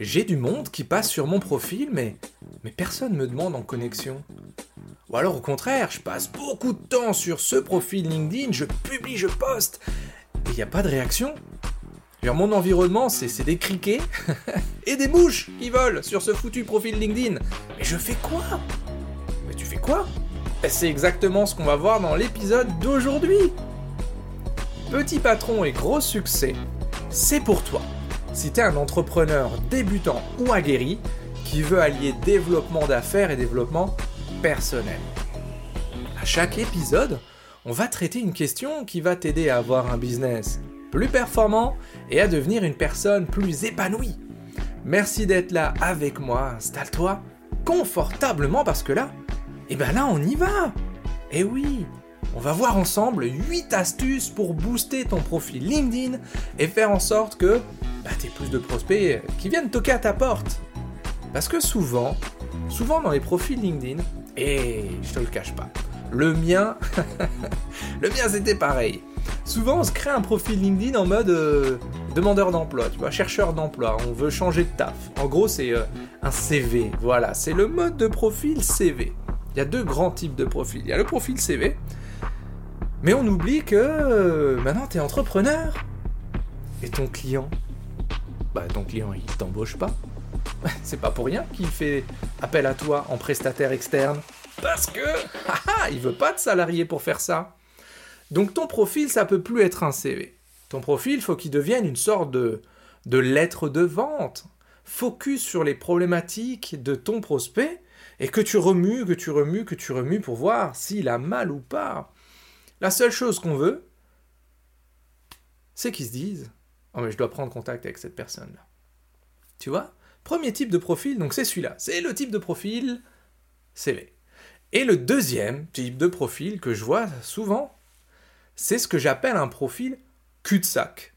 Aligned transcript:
j'ai 0.00 0.24
du 0.24 0.36
monde 0.36 0.70
qui 0.70 0.84
passe 0.84 1.08
sur 1.08 1.26
mon 1.26 1.40
profil, 1.40 1.88
mais, 1.92 2.16
mais 2.64 2.70
personne 2.70 3.14
me 3.14 3.26
demande 3.26 3.54
en 3.54 3.62
connexion. 3.62 4.22
Ou 5.10 5.16
alors 5.16 5.36
au 5.36 5.40
contraire, 5.40 5.90
je 5.90 6.00
passe 6.00 6.30
beaucoup 6.30 6.72
de 6.72 6.78
temps 6.78 7.12
sur 7.12 7.40
ce 7.40 7.56
profil 7.56 8.08
LinkedIn, 8.08 8.52
je 8.52 8.64
publie, 8.64 9.16
je 9.16 9.26
poste, 9.26 9.80
et 10.46 10.50
il 10.50 10.54
n'y 10.56 10.62
a 10.62 10.66
pas 10.66 10.82
de 10.82 10.88
réaction. 10.88 11.34
mon 12.24 12.52
environnement, 12.52 13.08
c'est 13.08 13.44
des 13.44 13.58
criquets 13.58 14.00
et 14.86 14.96
des 14.96 15.08
mouches 15.08 15.50
qui 15.60 15.70
volent 15.70 16.02
sur 16.02 16.22
ce 16.22 16.32
foutu 16.32 16.64
profil 16.64 16.98
LinkedIn. 16.98 17.38
Mais 17.78 17.84
je 17.84 17.96
fais 17.96 18.16
quoi? 18.22 18.42
Mais 19.46 19.54
tu 19.54 19.64
fais 19.64 19.76
quoi? 19.76 20.06
Ben, 20.62 20.70
C'est 20.70 20.88
exactement 20.88 21.46
ce 21.46 21.54
qu'on 21.54 21.64
va 21.64 21.76
voir 21.76 22.00
dans 22.00 22.16
l'épisode 22.16 22.68
d'aujourd'hui. 22.80 23.52
Petit 24.90 25.18
patron 25.18 25.64
et 25.64 25.72
gros 25.72 26.00
succès, 26.00 26.54
c'est 27.10 27.40
pour 27.40 27.62
toi. 27.64 27.82
Si 28.32 28.50
tu 28.50 28.60
es 28.60 28.62
un 28.62 28.76
entrepreneur 28.76 29.50
débutant 29.70 30.22
ou 30.38 30.52
aguerri 30.52 30.98
qui 31.44 31.62
veut 31.62 31.80
allier 31.80 32.14
développement 32.24 32.86
d'affaires 32.86 33.30
et 33.30 33.36
développement 33.36 33.94
personnel. 34.40 34.98
À 36.20 36.24
chaque 36.24 36.56
épisode, 36.58 37.18
on 37.64 37.72
va 37.72 37.88
traiter 37.88 38.20
une 38.20 38.32
question 38.32 38.84
qui 38.84 39.00
va 39.00 39.16
t'aider 39.16 39.50
à 39.50 39.58
avoir 39.58 39.92
un 39.92 39.98
business 39.98 40.60
plus 40.90 41.08
performant 41.08 41.76
et 42.10 42.20
à 42.20 42.28
devenir 42.28 42.64
une 42.64 42.74
personne 42.74 43.26
plus 43.26 43.64
épanouie. 43.64 44.16
Merci 44.84 45.26
d'être 45.26 45.52
là 45.52 45.74
avec 45.80 46.18
moi, 46.18 46.54
installe-toi 46.56 47.20
confortablement 47.64 48.64
parce 48.64 48.82
que 48.82 48.92
là, 48.92 49.10
eh 49.68 49.76
ben 49.76 49.92
là 49.92 50.06
on 50.06 50.20
y 50.20 50.34
va. 50.34 50.72
Eh 51.30 51.44
oui, 51.44 51.86
on 52.34 52.40
va 52.40 52.52
voir 52.52 52.76
ensemble 52.76 53.24
8 53.24 53.72
astuces 53.74 54.28
pour 54.28 54.54
booster 54.54 55.04
ton 55.04 55.20
profil 55.20 55.66
LinkedIn 55.66 56.18
et 56.58 56.66
faire 56.66 56.90
en 56.90 56.98
sorte 56.98 57.36
que 57.36 57.60
bah, 58.04 58.10
tu 58.18 58.26
aies 58.26 58.30
plus 58.30 58.50
de 58.50 58.58
prospects 58.58 59.22
qui 59.38 59.48
viennent 59.48 59.70
toquer 59.70 59.92
à 59.92 59.98
ta 59.98 60.12
porte. 60.12 60.60
Parce 61.32 61.48
que 61.48 61.60
souvent, 61.60 62.16
souvent 62.68 63.00
dans 63.00 63.10
les 63.10 63.20
profils 63.20 63.60
LinkedIn, 63.60 64.02
et 64.36 64.84
je 65.02 65.14
te 65.14 65.18
le 65.18 65.26
cache 65.26 65.54
pas, 65.54 65.68
le 66.10 66.34
mien, 66.34 66.76
le 68.00 68.08
mien 68.08 68.28
c'était 68.28 68.54
pareil. 68.54 69.02
Souvent 69.44 69.78
on 69.78 69.84
se 69.84 69.92
crée 69.92 70.10
un 70.10 70.20
profil 70.20 70.60
LinkedIn 70.60 70.98
en 70.98 71.06
mode 71.06 71.30
euh, 71.30 71.78
demandeur 72.14 72.50
d'emploi, 72.50 72.90
tu 72.90 72.98
vois, 72.98 73.10
chercheur 73.10 73.54
d'emploi, 73.54 73.96
on 74.08 74.12
veut 74.12 74.30
changer 74.30 74.64
de 74.64 74.76
taf. 74.76 74.94
En 75.20 75.26
gros 75.26 75.48
c'est 75.48 75.72
euh, 75.72 75.82
un 76.22 76.30
CV, 76.30 76.90
voilà, 77.00 77.34
c'est 77.34 77.52
le 77.52 77.66
mode 77.66 77.96
de 77.96 78.06
profil 78.06 78.62
CV. 78.62 79.12
Il 79.54 79.58
y 79.58 79.60
a 79.60 79.64
deux 79.64 79.84
grands 79.84 80.10
types 80.10 80.34
de 80.34 80.44
profils. 80.44 80.80
Il 80.82 80.88
y 80.88 80.92
a 80.92 80.96
le 80.96 81.04
profil 81.04 81.38
CV, 81.38 81.76
mais 83.02 83.14
on 83.14 83.26
oublie 83.26 83.62
que 83.62 83.76
euh, 83.76 84.60
maintenant 84.60 84.86
tu 84.86 84.98
es 84.98 85.00
entrepreneur. 85.00 85.74
Et 86.82 86.88
ton 86.88 87.06
client? 87.06 87.48
Bah 88.54 88.64
ton 88.72 88.84
client 88.84 89.12
il 89.12 89.24
t'embauche 89.36 89.76
pas. 89.76 89.90
C'est 90.82 91.00
pas 91.00 91.10
pour 91.10 91.26
rien 91.26 91.44
qu'il 91.52 91.66
fait 91.66 92.04
appel 92.40 92.66
à 92.66 92.74
toi 92.74 93.06
en 93.08 93.16
prestataire 93.16 93.72
externe. 93.72 94.20
Parce 94.60 94.86
que 94.86 95.00
il 95.90 96.00
veut 96.00 96.12
pas 96.12 96.32
de 96.32 96.38
salarié 96.38 96.84
pour 96.84 97.02
faire 97.02 97.20
ça. 97.20 97.56
Donc 98.30 98.54
ton 98.54 98.66
profil, 98.66 99.10
ça 99.10 99.24
peut 99.24 99.42
plus 99.42 99.62
être 99.62 99.82
un 99.82 99.92
CV. 99.92 100.38
Ton 100.68 100.80
profil, 100.80 101.20
faut 101.20 101.36
qu'il 101.36 101.50
devienne 101.50 101.84
une 101.84 101.96
sorte 101.96 102.30
de, 102.30 102.62
de 103.06 103.18
lettre 103.18 103.68
de 103.68 103.82
vente. 103.82 104.46
Focus 104.84 105.42
sur 105.42 105.64
les 105.64 105.74
problématiques 105.74 106.82
de 106.82 106.94
ton 106.94 107.20
prospect 107.20 107.82
et 108.20 108.28
que 108.28 108.40
tu 108.40 108.56
remues, 108.56 109.04
que 109.04 109.12
tu 109.12 109.30
remues, 109.30 109.64
que 109.64 109.74
tu 109.74 109.92
remues 109.92 110.20
pour 110.20 110.36
voir 110.36 110.76
s'il 110.76 111.08
a 111.08 111.18
mal 111.18 111.50
ou 111.50 111.60
pas. 111.60 112.12
La 112.82 112.90
seule 112.90 113.12
chose 113.12 113.38
qu'on 113.38 113.54
veut, 113.54 113.88
c'est 115.72 115.92
qu'ils 115.92 116.06
se 116.06 116.10
disent 116.10 116.50
Oh, 116.94 117.00
mais 117.00 117.12
je 117.12 117.16
dois 117.16 117.30
prendre 117.30 117.52
contact 117.52 117.86
avec 117.86 117.96
cette 117.96 118.16
personne-là. 118.16 118.66
Tu 119.60 119.70
vois? 119.70 119.94
Premier 120.24 120.52
type 120.52 120.68
de 120.68 120.78
profil, 120.78 121.16
donc 121.16 121.32
c'est 121.32 121.44
celui-là. 121.44 121.76
C'est 121.78 122.00
le 122.00 122.12
type 122.12 122.32
de 122.32 122.38
profil 122.38 123.00
CV. 123.74 124.12
Et 124.72 124.82
le 124.82 124.96
deuxième 124.96 125.68
type 125.68 125.96
de 125.96 126.08
profil 126.08 126.60
que 126.60 126.74
je 126.74 126.84
vois 126.84 127.06
souvent, 127.22 127.78
c'est 128.56 128.78
ce 128.78 128.88
que 128.88 128.98
j'appelle 128.98 129.36
un 129.36 129.48
profil 129.48 129.96
cul-de-sac. 130.42 131.14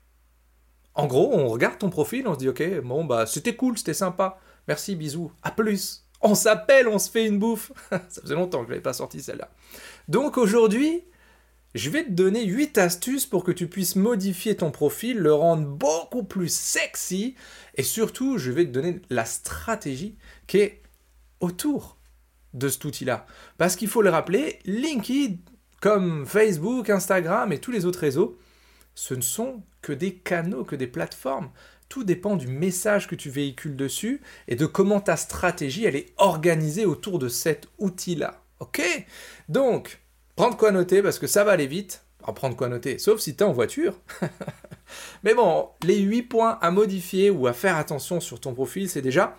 En 0.94 1.08
gros, 1.08 1.34
on 1.34 1.48
regarde 1.48 1.80
ton 1.80 1.90
profil, 1.90 2.28
on 2.28 2.36
se 2.36 2.40
dit 2.40 2.50
ok, 2.50 2.82
bon 2.82 3.06
bah 3.06 3.26
c'était 3.26 3.56
cool, 3.56 3.76
c'était 3.76 3.96
sympa, 3.96 4.40
merci, 4.68 4.96
bisous, 4.96 5.32
à 5.42 5.50
plus. 5.50 6.06
On 6.22 6.36
s'appelle, 6.36 6.88
on 6.88 7.00
se 7.00 7.10
fait 7.10 7.26
une 7.26 7.40
bouffe. 7.40 7.72
Ça 7.90 8.22
faisait 8.22 8.36
longtemps 8.36 8.60
que 8.60 8.68
je 8.68 8.70
n'avais 8.70 8.84
pas 8.84 8.94
sorti 8.94 9.20
celle-là. 9.20 9.50
Donc 10.08 10.38
aujourd'hui, 10.38 11.04
je 11.76 11.90
vais 11.90 12.06
te 12.06 12.12
donner 12.12 12.46
8 12.46 12.78
astuces 12.78 13.26
pour 13.26 13.44
que 13.44 13.52
tu 13.52 13.68
puisses 13.68 13.98
modifier 13.98 14.56
ton 14.56 14.72
profil, 14.72 15.18
le 15.18 15.34
rendre 15.34 15.68
beaucoup 15.68 16.24
plus 16.24 16.52
sexy 16.52 17.36
et 17.76 17.84
surtout, 17.84 18.38
je 18.38 18.50
vais 18.50 18.66
te 18.66 18.72
donner 18.72 19.02
la 19.10 19.26
stratégie 19.26 20.18
qui 20.48 20.60
est 20.60 20.82
autour 21.42 21.98
de 22.54 22.70
cet 22.70 22.86
outil-là. 22.86 23.28
Parce 23.58 23.76
qu'il 23.76 23.90
faut 23.90 24.02
le 24.02 24.10
rappeler, 24.10 24.60
LinkedIn, 24.64 25.36
comme 25.82 26.26
Facebook, 26.26 26.90
Instagram 26.90 27.52
et 27.52 27.60
tous 27.60 27.72
les 27.72 27.86
autres 27.86 28.00
réseaux, 28.00 28.40
ce 28.94 29.14
ne 29.14 29.22
sont 29.22 29.62
que 29.82 29.92
des 29.92 30.16
canaux, 30.16 30.64
que 30.64 30.78
des 30.78 30.88
plateformes. 30.88 31.52
Tout 31.90 32.06
dépend 32.06 32.38
du 32.38 32.48
message 32.48 33.06
que 33.06 33.16
tu 33.16 33.30
véhicules 33.30 33.76
dessus 33.76 34.22
et 34.48 34.56
de 34.56 34.66
comment 34.66 35.02
ta 35.02 35.18
stratégie 35.18 35.84
elle 35.84 35.98
est 35.98 36.14
organisée 36.16 36.86
autour 36.86 37.20
de 37.20 37.28
cet 37.28 37.68
outil-là. 37.80 38.42
Ok? 38.62 38.82
Donc, 39.50 40.00
Prendre 40.36 40.58
quoi 40.58 40.72
noter 40.72 41.02
parce 41.02 41.20
que 41.20 41.28
ça 41.28 41.44
va 41.44 41.52
aller 41.52 41.68
vite. 41.68 42.04
En 42.24 42.34
prendre 42.34 42.56
quoi 42.56 42.70
noter, 42.70 42.98
sauf 42.98 43.20
si 43.20 43.36
tu 43.36 43.44
es 43.44 43.46
en 43.46 43.52
voiture. 43.52 43.94
Mais 45.24 45.36
bon, 45.36 45.70
les 45.84 46.00
8 46.00 46.24
points 46.24 46.58
à 46.60 46.72
modifier 46.72 47.30
ou 47.30 47.46
à 47.46 47.54
faire 47.54 47.76
attention 47.76 48.20
sur 48.20 48.40
ton 48.40 48.54
profil, 48.56 48.90
c'est 48.90 49.04
déjà 49.04 49.38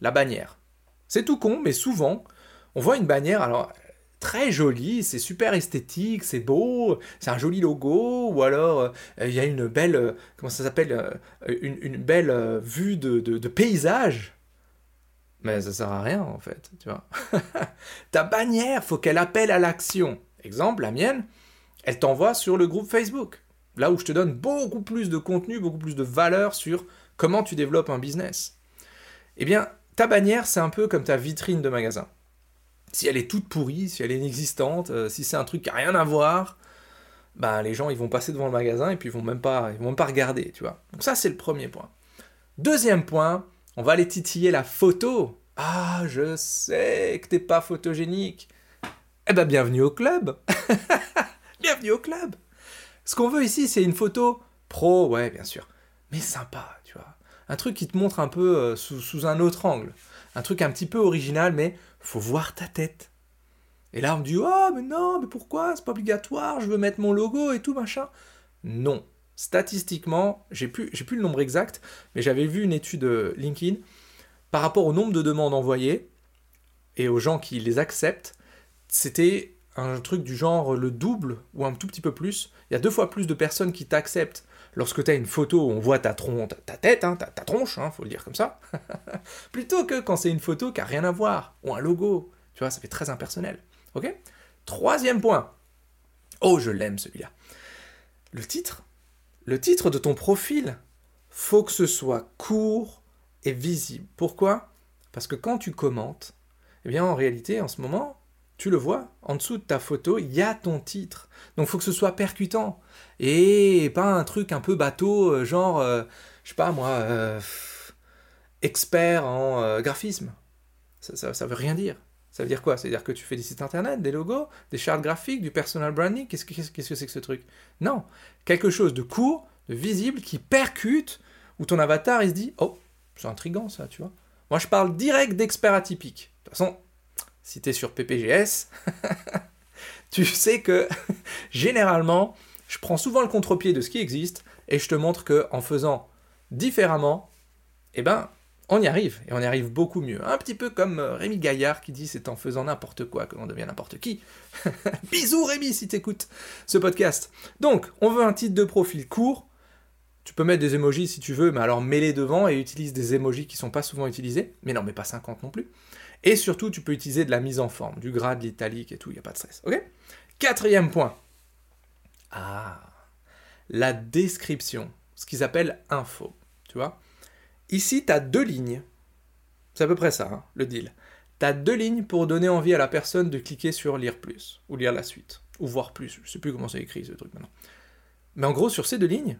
la 0.00 0.10
bannière. 0.10 0.58
C'est 1.08 1.24
tout 1.24 1.38
con, 1.38 1.60
mais 1.62 1.72
souvent, 1.72 2.24
on 2.74 2.80
voit 2.80 2.96
une 2.96 3.06
bannière, 3.06 3.42
alors 3.42 3.70
très 4.18 4.50
jolie, 4.50 5.02
c'est 5.02 5.18
super 5.18 5.52
esthétique, 5.52 6.24
c'est 6.24 6.40
beau, 6.40 7.00
c'est 7.20 7.30
un 7.30 7.36
joli 7.36 7.60
logo, 7.60 8.30
ou 8.32 8.42
alors 8.42 8.80
euh, 8.80 8.88
il 9.20 9.34
y 9.34 9.40
a 9.40 9.44
une 9.44 9.66
belle, 9.66 9.96
euh, 9.96 10.12
comment 10.36 10.48
ça 10.48 10.64
s'appelle, 10.64 10.92
euh, 10.92 11.54
une, 11.60 11.96
belle 11.98 12.60
vue 12.62 12.96
de, 12.96 13.20
de 13.20 13.48
paysage. 13.48 14.34
Mais 15.42 15.60
ça 15.60 15.72
sert 15.72 15.90
à 15.90 16.02
rien 16.02 16.22
en 16.22 16.38
fait, 16.38 16.70
tu 16.78 16.88
vois. 16.88 17.04
Ta 18.10 18.22
bannière, 18.22 18.84
faut 18.84 18.98
qu'elle 18.98 19.18
appelle 19.18 19.50
à 19.50 19.58
l'action. 19.58 20.18
Exemple, 20.44 20.82
la 20.82 20.90
mienne, 20.90 21.24
elle 21.84 21.98
t'envoie 21.98 22.34
sur 22.34 22.56
le 22.56 22.66
groupe 22.66 22.90
Facebook. 22.90 23.42
Là 23.76 23.90
où 23.90 23.98
je 23.98 24.04
te 24.04 24.12
donne 24.12 24.34
beaucoup 24.34 24.82
plus 24.82 25.08
de 25.08 25.18
contenu, 25.18 25.58
beaucoup 25.58 25.78
plus 25.78 25.96
de 25.96 26.02
valeur 26.02 26.54
sur 26.54 26.84
comment 27.16 27.42
tu 27.42 27.54
développes 27.54 27.90
un 27.90 27.98
business. 27.98 28.58
Eh 29.36 29.44
bien, 29.44 29.68
ta 29.96 30.06
bannière, 30.06 30.46
c'est 30.46 30.60
un 30.60 30.70
peu 30.70 30.88
comme 30.88 31.04
ta 31.04 31.16
vitrine 31.16 31.62
de 31.62 31.68
magasin. 31.68 32.06
Si 32.92 33.08
elle 33.08 33.16
est 33.16 33.30
toute 33.30 33.48
pourrie, 33.48 33.88
si 33.88 34.02
elle 34.02 34.12
est 34.12 34.18
inexistante, 34.18 34.90
euh, 34.90 35.08
si 35.08 35.24
c'est 35.24 35.36
un 35.36 35.44
truc 35.44 35.62
qui 35.62 35.70
n'a 35.70 35.76
rien 35.76 35.94
à 35.94 36.04
voir, 36.04 36.58
ben, 37.36 37.62
les 37.62 37.74
gens 37.74 37.88
ils 37.88 37.96
vont 37.96 38.08
passer 38.08 38.32
devant 38.32 38.46
le 38.46 38.52
magasin 38.52 38.90
et 38.90 38.96
puis 38.96 39.08
ils 39.08 39.12
vont 39.12 39.22
même 39.22 39.40
pas, 39.40 39.70
ils 39.72 39.78
vont 39.78 39.86
même 39.86 39.96
pas 39.96 40.06
regarder, 40.06 40.52
tu 40.52 40.62
vois. 40.62 40.82
Donc 40.92 41.02
ça 41.02 41.14
c'est 41.14 41.30
le 41.30 41.36
premier 41.36 41.68
point. 41.68 41.88
Deuxième 42.58 43.06
point, 43.06 43.46
on 43.76 43.82
va 43.82 43.92
aller 43.92 44.06
titiller 44.06 44.50
la 44.50 44.64
photo. 44.64 45.40
Ah, 45.56 46.02
je 46.06 46.36
sais 46.36 47.18
que 47.22 47.28
t'es 47.28 47.38
pas 47.38 47.62
photogénique. 47.62 48.48
Eh 49.28 49.34
ben, 49.34 49.44
bienvenue 49.44 49.82
au 49.82 49.90
club 49.92 50.36
Bienvenue 51.60 51.92
au 51.92 51.98
club 51.98 52.34
Ce 53.04 53.14
qu'on 53.14 53.28
veut 53.28 53.44
ici, 53.44 53.68
c'est 53.68 53.84
une 53.84 53.92
photo 53.92 54.42
pro, 54.68 55.06
ouais, 55.06 55.30
bien 55.30 55.44
sûr, 55.44 55.68
mais 56.10 56.18
sympa, 56.18 56.80
tu 56.82 56.94
vois. 56.94 57.16
Un 57.48 57.54
truc 57.54 57.76
qui 57.76 57.86
te 57.86 57.96
montre 57.96 58.18
un 58.18 58.26
peu 58.26 58.56
euh, 58.56 58.74
sous, 58.74 59.24
un 59.24 59.38
autre 59.38 59.64
angle. 59.64 59.94
Un 60.34 60.42
truc 60.42 60.60
un 60.60 60.72
petit 60.72 60.86
peu 60.86 60.98
original, 60.98 61.52
mais 61.52 61.78
faut 62.00 62.18
voir 62.18 62.56
ta 62.56 62.66
tête. 62.66 63.12
Et 63.92 64.00
là, 64.00 64.16
on 64.16 64.18
me 64.18 64.24
dit, 64.24 64.36
oh, 64.38 64.70
mais 64.74 64.82
non, 64.82 65.20
mais 65.20 65.28
pourquoi? 65.28 65.76
C'est 65.76 65.84
pas 65.84 65.92
obligatoire, 65.92 66.60
je 66.60 66.66
veux 66.66 66.78
mettre 66.78 66.98
mon 66.98 67.12
logo 67.12 67.52
et 67.52 67.62
tout, 67.62 67.74
machin. 67.74 68.08
Non. 68.64 69.06
Statistiquement, 69.36 70.46
j'ai 70.50 70.66
plus, 70.66 70.90
j'ai 70.92 71.04
plus 71.04 71.16
le 71.16 71.22
nombre 71.22 71.40
exact, 71.40 71.80
mais 72.16 72.22
j'avais 72.22 72.46
vu 72.46 72.64
une 72.64 72.72
étude 72.72 73.04
euh, 73.04 73.34
LinkedIn 73.36 73.76
par 74.50 74.62
rapport 74.62 74.84
au 74.84 74.92
nombre 74.92 75.12
de 75.12 75.22
demandes 75.22 75.54
envoyées 75.54 76.10
et 76.96 77.06
aux 77.06 77.20
gens 77.20 77.38
qui 77.38 77.60
les 77.60 77.78
acceptent 77.78 78.34
c'était 78.92 79.56
un 79.74 80.00
truc 80.00 80.22
du 80.22 80.36
genre 80.36 80.74
le 80.74 80.90
double 80.90 81.38
ou 81.54 81.64
un 81.64 81.72
tout 81.72 81.86
petit 81.86 82.02
peu 82.02 82.14
plus. 82.14 82.52
Il 82.70 82.74
y 82.74 82.76
a 82.76 82.78
deux 82.78 82.90
fois 82.90 83.08
plus 83.08 83.26
de 83.26 83.32
personnes 83.32 83.72
qui 83.72 83.86
t'acceptent 83.86 84.44
lorsque 84.74 85.02
tu 85.02 85.10
as 85.10 85.14
une 85.14 85.24
photo 85.24 85.66
où 85.66 85.70
on 85.70 85.80
voit 85.80 85.98
ta, 85.98 86.12
ta 86.12 86.76
tête, 86.76 87.02
hein, 87.02 87.16
ta, 87.16 87.26
tronche, 87.26 87.78
hein, 87.78 87.90
faut 87.90 88.02
le 88.02 88.10
dire 88.10 88.22
comme 88.22 88.34
ça, 88.34 88.60
plutôt 89.52 89.86
que 89.86 89.98
quand 90.00 90.16
c'est 90.16 90.30
une 90.30 90.40
photo 90.40 90.72
qui 90.72 90.80
n'a 90.80 90.86
rien 90.86 91.04
à 91.04 91.10
voir, 91.10 91.56
ou 91.64 91.74
un 91.74 91.80
logo. 91.80 92.30
Tu 92.54 92.58
vois, 92.58 92.70
ça 92.70 92.82
fait 92.82 92.88
très 92.88 93.08
impersonnel. 93.08 93.58
Ok? 93.94 94.14
Troisième 94.66 95.22
point. 95.22 95.50
Oh, 96.42 96.58
je 96.58 96.70
l'aime 96.70 96.98
celui-là. 96.98 97.30
Le 98.32 98.44
titre. 98.44 98.82
Le 99.46 99.58
titre 99.58 99.88
de 99.88 99.96
ton 99.96 100.14
profil, 100.14 100.76
faut 101.30 101.62
que 101.62 101.72
ce 101.72 101.86
soit 101.86 102.30
court 102.36 103.02
et 103.44 103.52
visible. 103.52 104.06
Pourquoi? 104.16 104.68
Parce 105.12 105.26
que 105.26 105.34
quand 105.34 105.56
tu 105.56 105.72
commentes, 105.72 106.34
eh 106.84 106.90
bien 106.90 107.04
en 107.04 107.14
réalité, 107.14 107.62
en 107.62 107.68
ce 107.68 107.80
moment, 107.80 108.21
tu 108.62 108.70
le 108.70 108.76
vois, 108.76 109.12
en 109.22 109.34
dessous 109.34 109.58
de 109.58 109.64
ta 109.64 109.80
photo, 109.80 110.18
il 110.18 110.32
y 110.32 110.40
a 110.40 110.54
ton 110.54 110.78
titre. 110.78 111.28
Donc 111.56 111.66
faut 111.66 111.78
que 111.78 111.82
ce 111.82 111.90
soit 111.90 112.14
percutant. 112.14 112.80
Et 113.18 113.90
pas 113.92 114.04
un 114.04 114.22
truc 114.22 114.52
un 114.52 114.60
peu 114.60 114.76
bateau, 114.76 115.32
euh, 115.32 115.44
genre, 115.44 115.80
euh, 115.80 116.04
je 116.44 116.50
sais 116.50 116.54
pas 116.54 116.70
moi, 116.70 116.90
euh, 116.90 117.40
expert 118.62 119.26
en 119.26 119.80
graphisme. 119.80 120.32
Ça, 121.00 121.34
ça, 121.34 121.46
veut 121.46 121.56
rien 121.56 121.74
dire. 121.74 121.96
Ça 122.30 122.44
veut 122.44 122.48
dire 122.48 122.62
quoi? 122.62 122.76
Ça 122.76 122.84
veut 122.84 122.90
dire 122.90 123.02
que 123.02 123.10
tu 123.10 123.24
fais 123.24 123.34
des 123.34 123.42
sites 123.42 123.62
internet, 123.62 124.00
des 124.00 124.12
logos, 124.12 124.46
des 124.70 124.78
charts 124.78 125.02
graphiques, 125.02 125.42
du 125.42 125.50
personal 125.50 125.90
branding? 125.90 126.28
Qu'est-ce 126.28 126.44
que 126.44 126.54
c'est 126.54 126.62
-ce 126.62 127.04
que, 127.04 127.10
ce 127.10 127.18
truc? 127.18 127.44
Non. 127.80 128.04
Quelque 128.44 128.70
chose 128.70 128.94
de 128.94 129.02
court, 129.02 129.48
de 129.70 129.74
visible, 129.74 130.20
qui 130.20 130.38
percute, 130.38 131.18
où 131.58 131.66
ton 131.66 131.80
avatar, 131.80 132.22
il 132.22 132.28
se 132.28 132.34
dit 132.34 132.54
Oh, 132.58 132.78
c'est 133.16 133.26
intriguant 133.26 133.68
ça, 133.68 133.88
tu 133.88 134.02
vois. 134.02 134.12
Moi, 134.50 134.60
je 134.60 134.68
parle 134.68 134.96
direct 134.96 135.32
d'expert 135.32 135.74
atypique. 135.74 136.30
De 136.44 136.50
toute 136.50 136.58
façon, 136.58 136.76
si 137.42 137.60
tu 137.60 137.70
es 137.70 137.72
sur 137.72 137.92
PPGS, 137.92 138.68
tu 140.10 140.24
sais 140.24 140.60
que 140.60 140.88
généralement, 141.50 142.36
je 142.68 142.78
prends 142.78 142.96
souvent 142.96 143.22
le 143.22 143.28
contre-pied 143.28 143.72
de 143.72 143.80
ce 143.80 143.90
qui 143.90 143.98
existe 143.98 144.44
et 144.68 144.78
je 144.78 144.88
te 144.88 144.94
montre 144.94 145.24
que 145.24 145.46
en 145.50 145.60
faisant 145.60 146.08
différemment, 146.50 147.30
eh 147.94 148.02
ben, 148.02 148.28
on 148.68 148.80
y 148.80 148.86
arrive, 148.86 149.20
et 149.28 149.32
on 149.32 149.40
y 149.40 149.44
arrive 149.44 149.70
beaucoup 149.70 150.00
mieux. 150.00 150.26
Un 150.26 150.38
petit 150.38 150.54
peu 150.54 150.70
comme 150.70 150.98
euh, 150.98 151.16
Rémi 151.16 151.38
Gaillard 151.38 151.80
qui 151.80 151.92
dit 151.92 152.06
c'est 152.06 152.28
en 152.28 152.36
faisant 152.36 152.64
n'importe 152.64 153.04
quoi 153.04 153.26
que 153.26 153.36
l'on 153.36 153.46
devient 153.46 153.66
n'importe 153.66 153.98
qui. 153.98 154.20
Bisous 155.10 155.44
Rémi 155.44 155.74
si 155.74 155.88
t'écoutes 155.88 156.28
ce 156.66 156.78
podcast. 156.78 157.30
Donc, 157.60 157.86
on 158.00 158.10
veut 158.10 158.24
un 158.24 158.32
titre 158.32 158.54
de 158.54 158.64
profil 158.64 159.08
court. 159.08 159.46
Tu 160.24 160.32
peux 160.34 160.44
mettre 160.44 160.60
des 160.60 160.74
emojis 160.74 161.08
si 161.08 161.20
tu 161.20 161.34
veux, 161.34 161.50
mais 161.50 161.60
alors 161.60 161.82
mets-les 161.82 162.12
devant 162.12 162.48
et 162.48 162.58
utilise 162.58 162.92
des 162.92 163.14
emojis 163.14 163.46
qui 163.46 163.56
sont 163.56 163.70
pas 163.70 163.82
souvent 163.82 164.06
utilisés. 164.06 164.54
Mais 164.62 164.72
non, 164.72 164.82
mais 164.82 164.92
pas 164.92 165.04
50 165.04 165.42
non 165.42 165.50
plus. 165.50 165.68
Et 166.24 166.36
surtout, 166.36 166.70
tu 166.70 166.80
peux 166.82 166.92
utiliser 166.92 167.24
de 167.24 167.30
la 167.30 167.40
mise 167.40 167.58
en 167.58 167.68
forme, 167.68 167.98
du 167.98 168.12
gras, 168.12 168.36
de 168.36 168.42
l'italique 168.42 168.92
et 168.92 168.98
tout, 168.98 169.10
il 169.10 169.14
n'y 169.14 169.18
a 169.18 169.22
pas 169.22 169.32
de 169.32 169.38
stress. 169.38 169.62
Ok? 169.64 169.82
Quatrième 170.38 170.90
point. 170.90 171.16
Ah, 172.30 172.80
la 173.68 173.92
description, 173.92 174.90
ce 175.14 175.26
qu'ils 175.26 175.42
appellent 175.42 175.78
info. 175.90 176.36
Tu 176.68 176.74
vois? 176.74 177.00
Ici, 177.70 178.04
tu 178.04 178.12
as 178.12 178.20
deux 178.20 178.44
lignes. 178.44 178.82
C'est 179.74 179.84
à 179.84 179.86
peu 179.86 179.94
près 179.94 180.10
ça, 180.10 180.28
hein, 180.32 180.44
le 180.54 180.66
deal. 180.66 180.92
Tu 181.40 181.46
as 181.46 181.52
deux 181.52 181.74
lignes 181.74 182.04
pour 182.04 182.26
donner 182.26 182.48
envie 182.48 182.74
à 182.74 182.78
la 182.78 182.88
personne 182.88 183.30
de 183.30 183.38
cliquer 183.38 183.72
sur 183.72 183.98
lire 183.98 184.20
plus, 184.20 184.60
ou 184.68 184.76
lire 184.76 184.92
la 184.92 185.02
suite, 185.02 185.42
ou 185.58 185.66
voir 185.66 185.92
plus. 185.92 186.20
Je 186.22 186.30
sais 186.30 186.38
plus 186.38 186.52
comment 186.52 186.68
c'est 186.68 186.80
écrit 186.80 187.04
ce 187.04 187.12
truc 187.12 187.32
maintenant. 187.34 187.50
Mais 188.36 188.46
en 188.46 188.52
gros, 188.52 188.68
sur 188.68 188.86
ces 188.86 188.98
deux 188.98 189.06
lignes, 189.06 189.38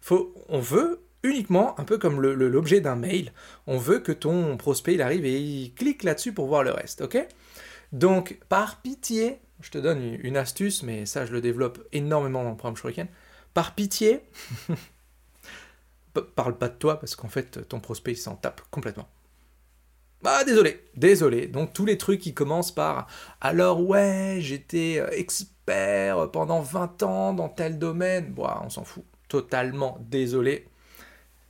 faut, 0.00 0.34
on 0.48 0.58
veut 0.58 1.03
uniquement, 1.24 1.78
un 1.80 1.84
peu 1.84 1.98
comme 1.98 2.20
l'objet 2.20 2.80
d'un 2.80 2.94
mail, 2.94 3.32
on 3.66 3.78
veut 3.78 3.98
que 3.98 4.12
ton 4.12 4.56
prospect 4.56 4.94
il 4.94 5.02
arrive 5.02 5.24
et 5.24 5.40
il 5.40 5.74
clique 5.74 6.04
là-dessus 6.04 6.32
pour 6.32 6.46
voir 6.46 6.62
le 6.62 6.70
reste, 6.70 7.00
ok? 7.00 7.26
Donc, 7.92 8.38
par 8.48 8.82
pitié, 8.82 9.40
je 9.60 9.70
te 9.70 9.78
donne 9.78 10.18
une 10.22 10.36
astuce, 10.36 10.82
mais 10.82 11.06
ça 11.06 11.26
je 11.26 11.32
le 11.32 11.40
développe 11.40 11.84
énormément 11.92 12.44
dans 12.44 12.50
le 12.50 12.56
programme 12.56 12.76
Shuriken. 12.76 13.08
Par 13.54 13.74
pitié, 13.74 14.22
parle 16.36 16.58
pas 16.58 16.68
de 16.68 16.74
toi 16.74 17.00
parce 17.00 17.16
qu'en 17.16 17.28
fait 17.28 17.68
ton 17.68 17.80
prospect 17.80 18.12
il 18.12 18.16
s'en 18.16 18.36
tape 18.36 18.60
complètement. 18.70 19.08
Ah 20.24 20.42
désolé, 20.44 20.84
désolé. 20.96 21.46
Donc 21.48 21.72
tous 21.72 21.84
les 21.84 21.98
trucs 21.98 22.20
qui 22.20 22.34
commencent 22.34 22.74
par 22.74 23.06
alors 23.40 23.80
ouais, 23.86 24.38
j'étais 24.40 24.98
euh, 24.98 25.08
expert 25.10 26.30
pendant 26.30 26.60
20 26.60 27.02
ans 27.02 27.34
dans 27.34 27.48
tel 27.48 27.78
domaine, 27.78 28.32
bon, 28.32 28.48
on 28.62 28.70
s'en 28.70 28.84
fout. 28.84 29.04
Totalement 29.28 29.98
désolé. 30.00 30.68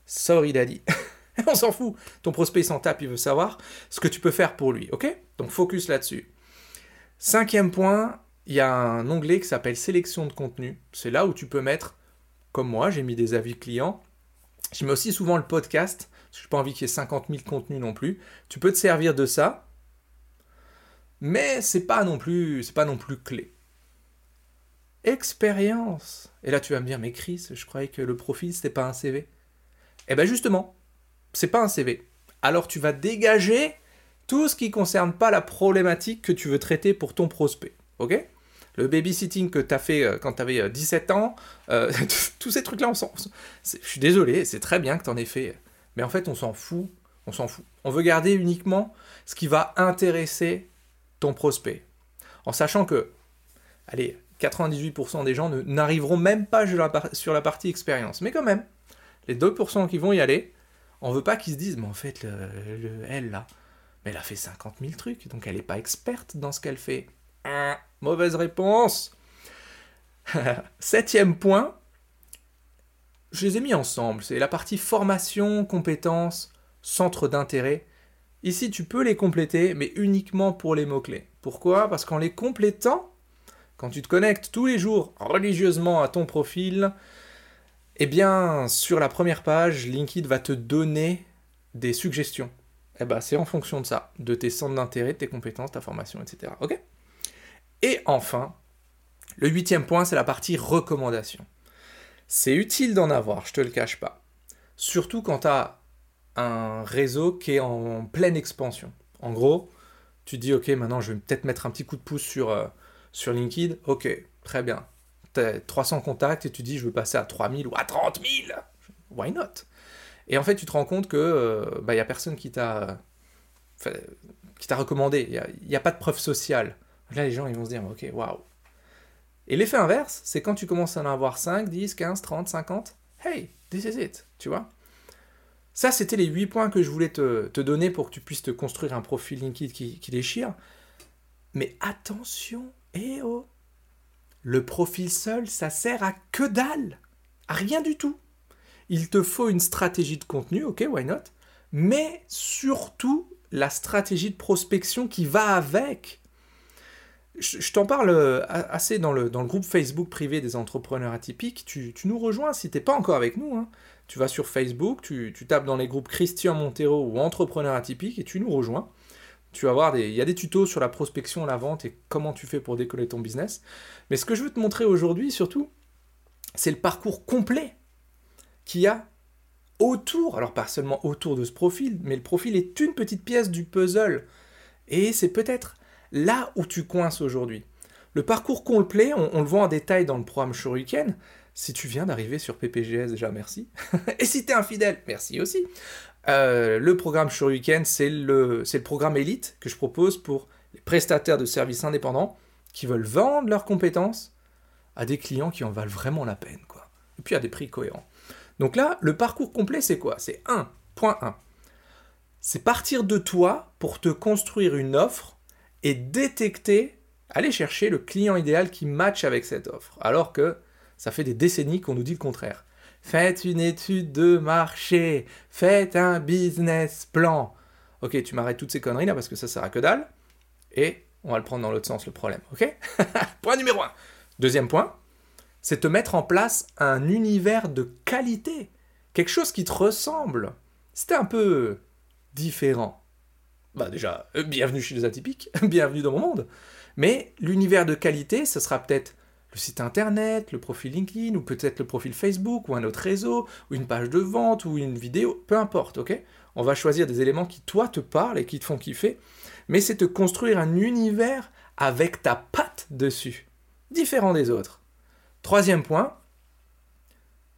Sorry 0.07 0.53
daddy. 0.53 0.83
on 1.47 1.55
s'en 1.55 1.73
fout. 1.73 1.95
Ton 2.23 2.33
prospect 2.33 2.63
s'en 2.63 2.81
tape, 2.81 3.03
il 3.03 3.09
veut 3.09 3.17
savoir 3.17 3.59
ce 3.91 4.01
que 4.01 4.09
tu 4.09 4.21
peux 4.21 4.31
faire 4.31 4.57
pour 4.57 4.73
lui, 4.73 4.89
ok? 4.93 5.07
Donc 5.39 5.51
focus 5.51 5.89
là-dessus. 5.89 6.33
Cinquième 7.19 7.71
point, 7.71 8.21
il 8.47 8.55
y 8.55 8.61
a 8.61 8.73
un 8.73 9.09
onglet 9.11 9.41
qui 9.41 9.49
s'appelle 9.49 9.77
sélection 9.77 10.27
de 10.27 10.33
contenu. 10.33 10.81
C'est 10.93 11.11
là 11.11 11.27
où 11.27 11.35
tu 11.35 11.47
peux 11.47 11.61
mettre, 11.61 11.97
comme 12.53 12.69
moi, 12.69 12.91
j'ai 12.91 13.03
mis 13.03 13.17
des 13.17 13.35
avis 13.35 13.59
clients, 13.59 14.03
je 14.73 14.85
mets 14.85 14.93
aussi 14.93 15.13
souvent 15.13 15.37
le 15.37 15.47
podcast, 15.47 16.09
parce 16.11 16.37
que 16.37 16.43
je 16.43 16.47
n'ai 16.47 16.51
pas 16.51 16.59
envie 16.59 16.73
qu'il 16.73 16.83
y 16.83 16.85
ait 16.85 16.89
50 16.89 17.27
000 17.31 17.43
contenus 17.45 17.81
non 17.81 17.95
plus. 17.95 18.21
Tu 18.49 18.59
peux 18.59 18.73
te 18.73 18.79
servir 18.79 19.15
de 19.15 19.27
ça, 19.27 19.69
mais 21.21 21.63
c'est 21.63 21.87
pas 21.87 22.05
non 22.05 22.19
plus, 22.19 22.63
c'est 22.65 22.75
pas 22.75 22.85
non 22.85 22.97
plus 22.97 23.17
clé. 23.19 23.55
Expérience. 25.05 26.33
Et 26.43 26.51
là, 26.51 26.61
tu 26.61 26.73
vas 26.73 26.81
me 26.81 26.87
dire, 26.87 26.99
mais 26.99 27.13
Chris, 27.13 27.49
je 27.51 27.67
croyais 27.67 27.89
que 27.89 28.03
le 28.03 28.17
profil 28.17 28.53
c'était 28.53 28.71
pas 28.71 28.89
un 28.89 28.93
CV. 28.93 29.29
Eh 30.09 30.15
bien 30.15 30.25
justement, 30.25 30.75
c'est 31.33 31.49
pas 31.49 31.63
un 31.63 31.69
CV. 31.69 32.07
Alors 32.43 32.69
tu 32.69 32.79
vas 32.79 32.93
dégager 32.93 33.75
tout 34.27 34.49
ce 34.49 34.57
qui 34.57 34.71
concerne 34.71 35.13
pas 35.13 35.31
la 35.31 35.41
problématique 35.41 36.23
que 36.23 36.33
tu 36.33 36.49
veux 36.49 36.59
traiter 36.59 36.95
pour 36.95 37.15
ton 37.15 37.29
prospect. 37.29 37.75
Ok? 37.99 38.27
Le 38.77 38.89
babysitting 38.89 39.51
que 39.51 39.61
tu 39.61 39.73
as 39.73 39.79
fait 39.79 40.03
euh, 40.03 40.19
quand 40.19 40.35
tu 40.35 40.43
avais 40.43 40.69
17 40.69 41.11
ans, 41.11 41.37
euh, 41.69 41.93
tous 42.39 42.51
ces 42.51 42.63
trucs-là, 42.63 42.89
on 42.89 42.95
s'en... 42.95 43.13
Je 43.65 43.79
suis 43.87 44.01
désolé, 44.01 44.45
c'est 44.45 44.61
très 44.61 44.81
bien 44.81 44.99
que 44.99 45.05
tu 45.05 45.11
en 45.11 45.17
aies 45.17 45.25
fait, 45.25 45.57
mais 45.97 46.03
en 46.03 46.09
fait, 46.09 46.27
on 46.29 46.35
s'en 46.35 46.53
fout, 46.53 46.91
on 47.27 47.33
s'en 47.33 47.47
fout. 47.47 47.65
On 47.85 47.91
veut 47.91 48.03
garder 48.03 48.33
uniquement 48.33 48.93
ce 49.27 49.35
qui 49.35 49.47
va 49.47 49.75
intéresser 49.77 50.69
ton 51.21 51.35
prospect. 51.35 51.85
En 52.47 52.53
sachant 52.53 52.85
que, 52.85 53.11
allez, 53.87 54.19
98% 54.41 55.25
des 55.25 55.35
gens 55.35 55.49
n'arriveront 55.49 56.17
même 56.17 56.47
pas 56.47 56.67
sur 57.13 57.33
la 57.33 57.41
partie 57.41 57.69
expérience. 57.69 58.21
Mais 58.21 58.33
quand 58.33 58.43
même, 58.43 58.65
les 59.29 59.37
2% 59.37 59.89
qui 59.89 59.99
vont 59.99 60.13
y 60.13 60.21
aller, 60.21 60.53
on 61.01 61.13
veut 61.13 61.23
pas 61.23 61.37
qu'ils 61.37 61.55
se 61.55 61.59
disent, 61.59 61.77
mais 61.77 61.87
en 61.87 61.95
fait, 61.95 62.27
elle 63.09 63.31
là, 63.31 63.47
mais 64.05 64.11
elle 64.11 64.17
a 64.17 64.23
fait 64.23 64.37
50 64.37 64.77
000 64.81 64.93
trucs, 64.93 65.29
donc 65.29 65.47
elle 65.47 65.57
n'est 65.57 65.63
pas 65.63 65.79
experte 65.79 66.37
dans 66.37 66.53
ce 66.53 66.61
qu'elle 66.61 66.79
fait. 66.79 67.07
Mauvaise 68.01 68.35
réponse. 68.35 69.17
Septième 70.79 71.37
point, 71.37 71.75
je 73.33 73.47
les 73.47 73.57
ai 73.57 73.61
mis 73.61 73.75
ensemble. 73.75 74.23
C'est 74.23 74.39
la 74.39 74.49
partie 74.49 74.79
formation, 74.79 75.65
compétences, 75.65 76.53
centre 76.83 77.29
d'intérêt. 77.29 77.87
Ici, 78.43 78.71
tu 78.71 78.85
peux 78.85 79.03
les 79.03 79.17
compléter, 79.17 79.75
mais 79.75 79.93
uniquement 79.97 80.53
pour 80.53 80.75
les 80.75 80.87
mots-clés. 80.87 81.29
Pourquoi? 81.41 81.89
Parce 81.89 82.05
qu'en 82.05 82.19
les 82.19 82.33
complétant, 82.33 83.11
quand 83.77 83.91
tu 83.91 84.03
te 84.03 84.09
connectes 84.09 84.51
tous 84.53 84.67
les 84.67 84.79
jours 84.79 85.15
religieusement 85.19 86.03
à 86.03 86.09
ton 86.09 86.27
profil, 86.27 86.93
eh 87.97 88.07
bien, 88.07 88.69
sur 88.69 88.99
la 89.01 89.09
première 89.09 89.43
page, 89.43 89.87
LinkedIn 89.87 90.27
va 90.27 90.39
te 90.39 90.53
donner 90.53 91.25
des 91.75 91.93
suggestions. 91.93 92.51
Eh 93.01 93.05
ben, 93.05 93.21
c'est 93.21 93.37
en 93.37 93.45
fonction 93.45 93.81
de 93.81 93.87
ça, 93.87 94.13
de 94.19 94.35
tes 94.35 94.51
centres 94.51 94.75
d'intérêt, 94.75 95.15
tes 95.15 95.27
compétences, 95.29 95.73
ta 95.73 95.81
formation, 95.81 96.21
etc. 96.23 96.53
Ok? 96.61 96.81
Et 97.83 98.01
enfin, 98.07 98.55
le 99.37 99.49
huitième 99.49 99.87
point, 99.87 100.05
c'est 100.05 100.17
la 100.17 100.25
partie 100.25 100.57
recommandation. 100.57 101.45
C'est 102.29 102.55
utile 102.55 102.95
d'en 102.95 103.11
avoir, 103.11 103.47
je 103.47 103.53
te 103.53 103.61
le 103.61 103.71
cache 103.71 104.01
pas. 104.01 104.25
Surtout 104.77 105.23
quand 105.23 105.41
tu 105.41 105.49
as 105.49 105.81
un 106.37 106.83
réseau 106.85 107.33
qui 107.33 107.53
est 107.55 107.61
en 107.61 108.07
pleine 108.07 108.37
expansion. 108.37 108.93
En 109.21 109.33
gros, 109.33 109.71
tu 110.25 110.39
dis, 110.39 110.53
ok, 110.53 110.69
maintenant 110.69 111.01
je 111.01 111.13
vais 111.13 111.19
peut-être 111.19 111.45
mettre 111.45 111.67
un 111.67 111.71
petit 111.71 111.85
coup 111.85 111.97
de 111.97 112.03
pouce 112.03 112.23
sur, 112.23 112.51
euh, 112.51 112.67
sur 113.13 113.33
LinkedIn. 113.33 113.77
Ok, 113.87 114.09
très 114.43 114.63
bien. 114.63 114.87
Tu 115.35 115.41
as 115.41 115.61
300 115.61 116.01
contacts 116.01 116.47
et 116.47 116.51
tu 116.51 116.63
dis, 116.63 116.79
je 116.79 116.87
veux 116.87 116.93
passer 116.93 117.19
à 117.19 117.25
3000 117.25 117.67
ou 117.67 117.73
à 117.77 117.85
30 117.85 118.21
000. 118.47 118.59
Why 119.11 119.33
not? 119.33 119.65
Et 120.29 120.39
en 120.39 120.43
fait, 120.43 120.57
tu 120.57 120.67
te 120.67 120.73
rends 120.73 120.85
compte 120.85 121.09
que 121.09 121.17
il 121.17 121.21
euh, 121.21 121.79
n'y 121.81 121.83
bah, 121.83 121.93
a 122.01 122.05
personne 122.05 122.37
qui 122.37 122.51
t'a 122.51 123.01
qui 124.59 124.69
t'a 124.69 124.77
recommandé. 124.77 125.27
Il 125.29 125.69
n'y 125.69 125.75
a, 125.75 125.79
a, 125.79 125.83
pas 125.83 125.91
de 125.91 125.99
preuve 125.99 126.19
sociale. 126.19 126.77
Là, 127.15 127.25
les 127.25 127.33
gens, 127.33 127.47
ils 127.47 127.57
vont 127.57 127.65
se 127.65 127.71
dire, 127.71 127.85
ok, 127.85 128.07
waouh. 128.13 128.41
Et 129.47 129.57
l'effet 129.57 129.77
inverse, 129.77 130.23
c'est 130.25 130.41
quand 130.41 130.55
tu 130.55 130.67
commences 130.67 130.97
à 130.97 131.03
en 131.03 131.07
avoir 131.07 131.37
5, 131.37 131.69
10, 131.69 131.95
15, 131.95 132.23
30, 132.23 132.49
50, 132.49 132.97
hey, 133.25 133.51
this 133.69 133.85
is 133.85 134.03
it, 134.03 134.27
tu 134.39 134.49
vois. 134.49 134.69
Ça, 135.75 135.91
c'était 135.93 136.17
les 136.17 136.27
8 136.27 136.47
points 136.47 136.71
que 136.71 136.83
je 136.83 136.91
voulais 136.91 137.11
te, 137.11 137.61
donner 137.61 137.91
pour 137.91 138.07
que 138.07 138.15
tu 138.15 138.21
puisses 138.21 138.43
te 138.43 138.51
construire 138.51 138.95
un 138.95 139.03
profil 139.03 139.41
LinkedIn 139.41 139.73
qui, 139.73 139.99
qui 139.99 140.11
déchire. 140.11 140.55
Mais 141.53 141.77
attention, 141.81 142.73
eh 142.95 143.21
oh, 143.23 143.47
le 144.45 144.65
profil 144.65 145.11
seul, 145.11 145.49
ça 145.49 145.71
sert 145.71 146.05
à 146.05 146.15
que 146.31 146.45
dalle, 146.45 146.99
à 147.49 147.55
rien 147.55 147.83
du 147.83 147.97
tout. 147.97 148.19
Il 148.89 149.09
te 149.09 149.23
faut 149.23 149.49
une 149.49 149.61
stratégie 149.61 150.19
de 150.19 150.25
contenu, 150.25 150.63
ok, 150.63 150.85
why 150.89 151.05
not, 151.05 151.25
mais 151.73 152.23
surtout 152.29 153.29
la 153.51 153.71
stratégie 153.71 154.31
de 154.31 154.37
prospection 154.37 155.09
qui 155.09 155.25
va 155.25 155.57
avec 155.57 156.21
je, 157.39 157.73
t'en 157.73 157.85
parle 157.85 158.11
euh, 158.11 158.43
assez 158.49 158.99
dans 158.99 159.13
le, 159.13 159.29
groupe 159.29 159.65
Facebook 159.65 160.09
privé 160.09 160.41
des 160.41 160.57
entrepreneurs 160.57 161.13
atypiques. 161.13 161.65
Tu, 161.67 161.93
nous 162.05 162.19
rejoins 162.19 162.53
si 162.53 162.71
tu 162.71 162.79
n'es 162.79 162.85
pas 162.85 162.95
encore 162.95 163.17
avec 163.17 163.37
nous. 163.37 163.57
Hein. 163.57 163.69
Tu 164.07 164.19
vas 164.19 164.29
sur 164.29 164.47
Facebook, 164.47 165.01
tu, 165.03 165.33
tapes 165.49 165.65
dans 165.65 165.77
les 165.77 165.89
groupes 165.89 166.09
Christian 166.09 166.55
Montero 166.55 167.07
ou 167.07 167.19
Entrepreneur 167.19 167.75
atypique 167.75 168.19
et 168.19 168.25
tu 168.25 168.39
nous 168.39 168.51
rejoins. 168.51 168.89
Tu 169.55 169.67
vas 169.67 169.73
voir, 169.73 169.97
il 169.97 170.11
y 170.11 170.21
a 170.21 170.25
des 170.25 170.35
tutos 170.35 170.67
sur 170.67 170.81
la 170.81 170.89
prospection, 170.89 171.47
la 171.47 171.57
vente 171.57 171.85
et 171.85 171.99
comment 172.09 172.33
tu 172.33 172.47
fais 172.47 172.61
pour 172.61 172.77
décoller 172.77 173.09
ton 173.09 173.21
business. 173.21 173.63
Mais 174.11 174.17
ce 174.17 174.27
que 174.27 174.35
je 174.35 174.43
veux 174.43 174.51
te 174.51 174.61
montrer 174.61 174.85
aujourd'hui 174.85 175.31
surtout, 175.31 175.71
c'est 176.55 176.71
le 176.71 176.77
parcours 176.77 177.25
complet 177.25 177.77
qu'il 178.65 178.83
y 178.83 178.87
a 178.87 179.07
autour, 179.79 180.37
alors 180.37 180.55
pas 180.55 180.67
seulement 180.67 181.05
autour 181.07 181.37
de 181.37 181.45
ce 181.45 181.53
profil, 181.53 181.99
mais 182.03 182.17
le 182.17 182.23
profil 182.23 182.57
est 182.57 182.79
une 182.81 182.95
petite 182.95 183.25
pièce 183.25 183.51
du 183.51 183.65
puzzle. 183.65 184.27
Et 184.89 185.13
c'est 185.13 185.29
peut-être 185.29 185.77
là 186.13 186.53
où 186.57 186.67
tu 186.67 186.85
coinces 186.85 187.21
aujourd'hui. 187.21 187.65
Le 188.15 188.25
parcours 188.25 188.65
complet, 188.65 189.13
on, 189.15 189.41
le 189.41 189.47
voit 189.47 189.63
en 189.63 189.69
détail 189.69 190.05
dans 190.05 190.19
le 190.19 190.25
programme 190.25 190.53
Shuriken. 190.53 191.17
Si 191.55 191.73
tu 191.73 191.87
viens 191.87 192.07
d'arriver 192.07 192.41
sur 192.41 192.57
PPGS, 192.57 193.11
déjà 193.11 193.31
merci. 193.31 193.69
Et 194.19 194.25
si 194.25 194.45
tu 194.45 194.53
es 194.53 194.55
infidèle, 194.55 195.01
merci 195.07 195.41
aussi. 195.41 195.65
Euh, 196.29 196.81
le 196.81 196.97
programme 196.97 197.31
Shuriken, 197.31 197.85
c'est 197.85 198.11
le, 198.11 198.65
c'est 198.65 198.79
le 198.79 198.85
programme 198.85 199.17
élite 199.17 199.57
que 199.61 199.69
je 199.69 199.77
propose 199.77 200.21
pour 200.21 200.49
les 200.75 200.81
prestataires 200.81 201.39
de 201.39 201.45
services 201.45 201.85
indépendants 201.85 202.37
qui 202.73 202.87
veulent 202.87 203.07
vendre 203.07 203.49
leurs 203.49 203.65
compétences 203.65 204.35
à 204.97 205.07
des 205.07 205.17
clients 205.17 205.51
qui 205.51 205.63
en 205.63 205.71
valent 205.71 205.91
vraiment 205.91 206.25
la 206.25 206.35
peine, 206.35 206.61
quoi. 206.67 206.91
Et 207.21 207.23
puis 207.23 207.37
à 207.37 207.41
des 207.41 207.49
prix 207.49 207.71
cohérents. 207.71 208.07
Donc 208.59 208.75
là, 208.75 208.99
le 209.01 209.17
parcours 209.17 209.53
complet, 209.53 209.81
c'est 209.81 209.99
quoi? 209.99 210.17
C'est 210.19 210.43
1.1. 210.47 211.35
C'est 212.41 212.65
partir 212.65 213.05
de 213.05 213.19
toi 213.19 213.73
pour 213.79 214.01
te 214.01 214.09
construire 214.09 214.75
une 214.77 214.97
offre 214.97 215.39
et 215.85 215.95
détecter, 215.95 216.99
aller 217.31 217.53
chercher 217.53 217.91
le 217.91 217.99
client 217.99 218.37
idéal 218.37 218.71
qui 218.71 218.87
match 218.87 219.23
avec 219.25 219.45
cette 219.45 219.69
offre. 219.69 219.97
Alors 220.01 220.33
que 220.33 220.57
ça 220.97 221.11
fait 221.11 221.25
des 221.25 221.35
décennies 221.35 221.81
qu'on 221.81 221.95
nous 221.95 222.03
dit 222.03 222.13
le 222.13 222.19
contraire. 222.19 222.65
Faites 223.03 223.45
une 223.45 223.61
étude 223.61 224.13
de 224.13 224.39
marché, 224.39 225.27
faites 225.51 225.97
un 225.97 226.21
business 226.21 227.07
plan. 227.13 227.55
Ok, 228.01 228.23
tu 228.23 228.35
m'arrêtes 228.35 228.57
toutes 228.57 228.73
ces 228.73 228.81
conneries 228.81 229.07
là 229.07 229.15
parce 229.15 229.29
que 229.29 229.37
ça 229.37 229.49
sert 229.49 229.63
à 229.63 229.69
que 229.69 229.79
dalle. 229.79 230.09
Et 230.73 231.05
on 231.23 231.33
va 231.33 231.39
le 231.39 231.45
prendre 231.45 231.63
dans 231.63 231.71
l'autre 231.71 231.87
sens 231.87 232.07
le 232.07 232.13
problème, 232.13 232.41
ok? 232.53 232.77
Point 233.43 233.57
numéro 233.57 233.83
1. 233.83 233.91
Deuxième 234.39 234.69
point, 234.69 234.95
c'est 235.63 235.81
te 235.81 235.87
mettre 235.87 236.15
en 236.15 236.23
place 236.23 236.67
un 236.79 237.09
univers 237.09 237.69
de 237.69 237.91
qualité. 238.05 238.71
Quelque 239.13 239.31
chose 239.31 239.53
qui 239.53 239.65
te 239.65 239.73
ressemble. 239.73 240.53
C'était 240.93 241.15
un 241.15 241.25
peu 241.25 241.79
différent. 242.35 243.03
Bah 243.75 243.91
déjà, 243.91 244.29
euh, 244.37 244.43
bienvenue 244.43 244.83
chez 244.83 244.95
les 244.95 245.05
atypiques, 245.05 245.51
bienvenue 245.63 246.03
dans 246.03 246.13
mon 246.13 246.21
monde. 246.21 246.47
Mais 246.97 247.35
l'univers 247.41 247.87
de 247.87 247.95
qualité, 247.95 248.45
ce 248.45 248.61
sera 248.61 248.79
peut-être 248.79 249.15
le 249.55 249.59
site 249.59 249.81
internet, 249.81 250.51
le 250.51 250.59
profil 250.59 250.93
LinkedIn, 250.93 251.37
ou 251.37 251.41
peut-être 251.41 251.79
le 251.79 251.87
profil 251.87 252.13
Facebook, 252.13 252.69
ou 252.69 252.75
un 252.75 252.83
autre 252.83 252.99
réseau, 252.99 253.47
ou 253.71 253.75
une 253.75 253.87
page 253.87 254.11
de 254.11 254.19
vente, 254.19 254.65
ou 254.65 254.79
une 254.79 254.99
vidéo, 254.99 255.45
peu 255.47 255.57
importe, 255.57 255.99
ok? 255.99 256.21
On 256.57 256.65
va 256.65 256.75
choisir 256.75 257.07
des 257.07 257.21
éléments 257.21 257.47
qui, 257.47 257.61
toi, 257.61 257.87
te 257.87 258.01
parlent 258.01 258.39
et 258.39 258.47
qui 258.47 258.59
te 258.59 258.65
font 258.65 258.79
kiffer, 258.79 259.17
mais 259.69 259.81
c'est 259.81 259.97
te 259.97 260.05
construire 260.05 260.59
un 260.59 260.75
univers 260.75 261.53
avec 261.77 262.21
ta 262.21 262.35
patte 262.35 262.89
dessus, 262.91 263.47
différent 263.93 264.33
des 264.33 264.51
autres. 264.51 264.81
Troisième 265.43 265.85
point, 265.85 266.17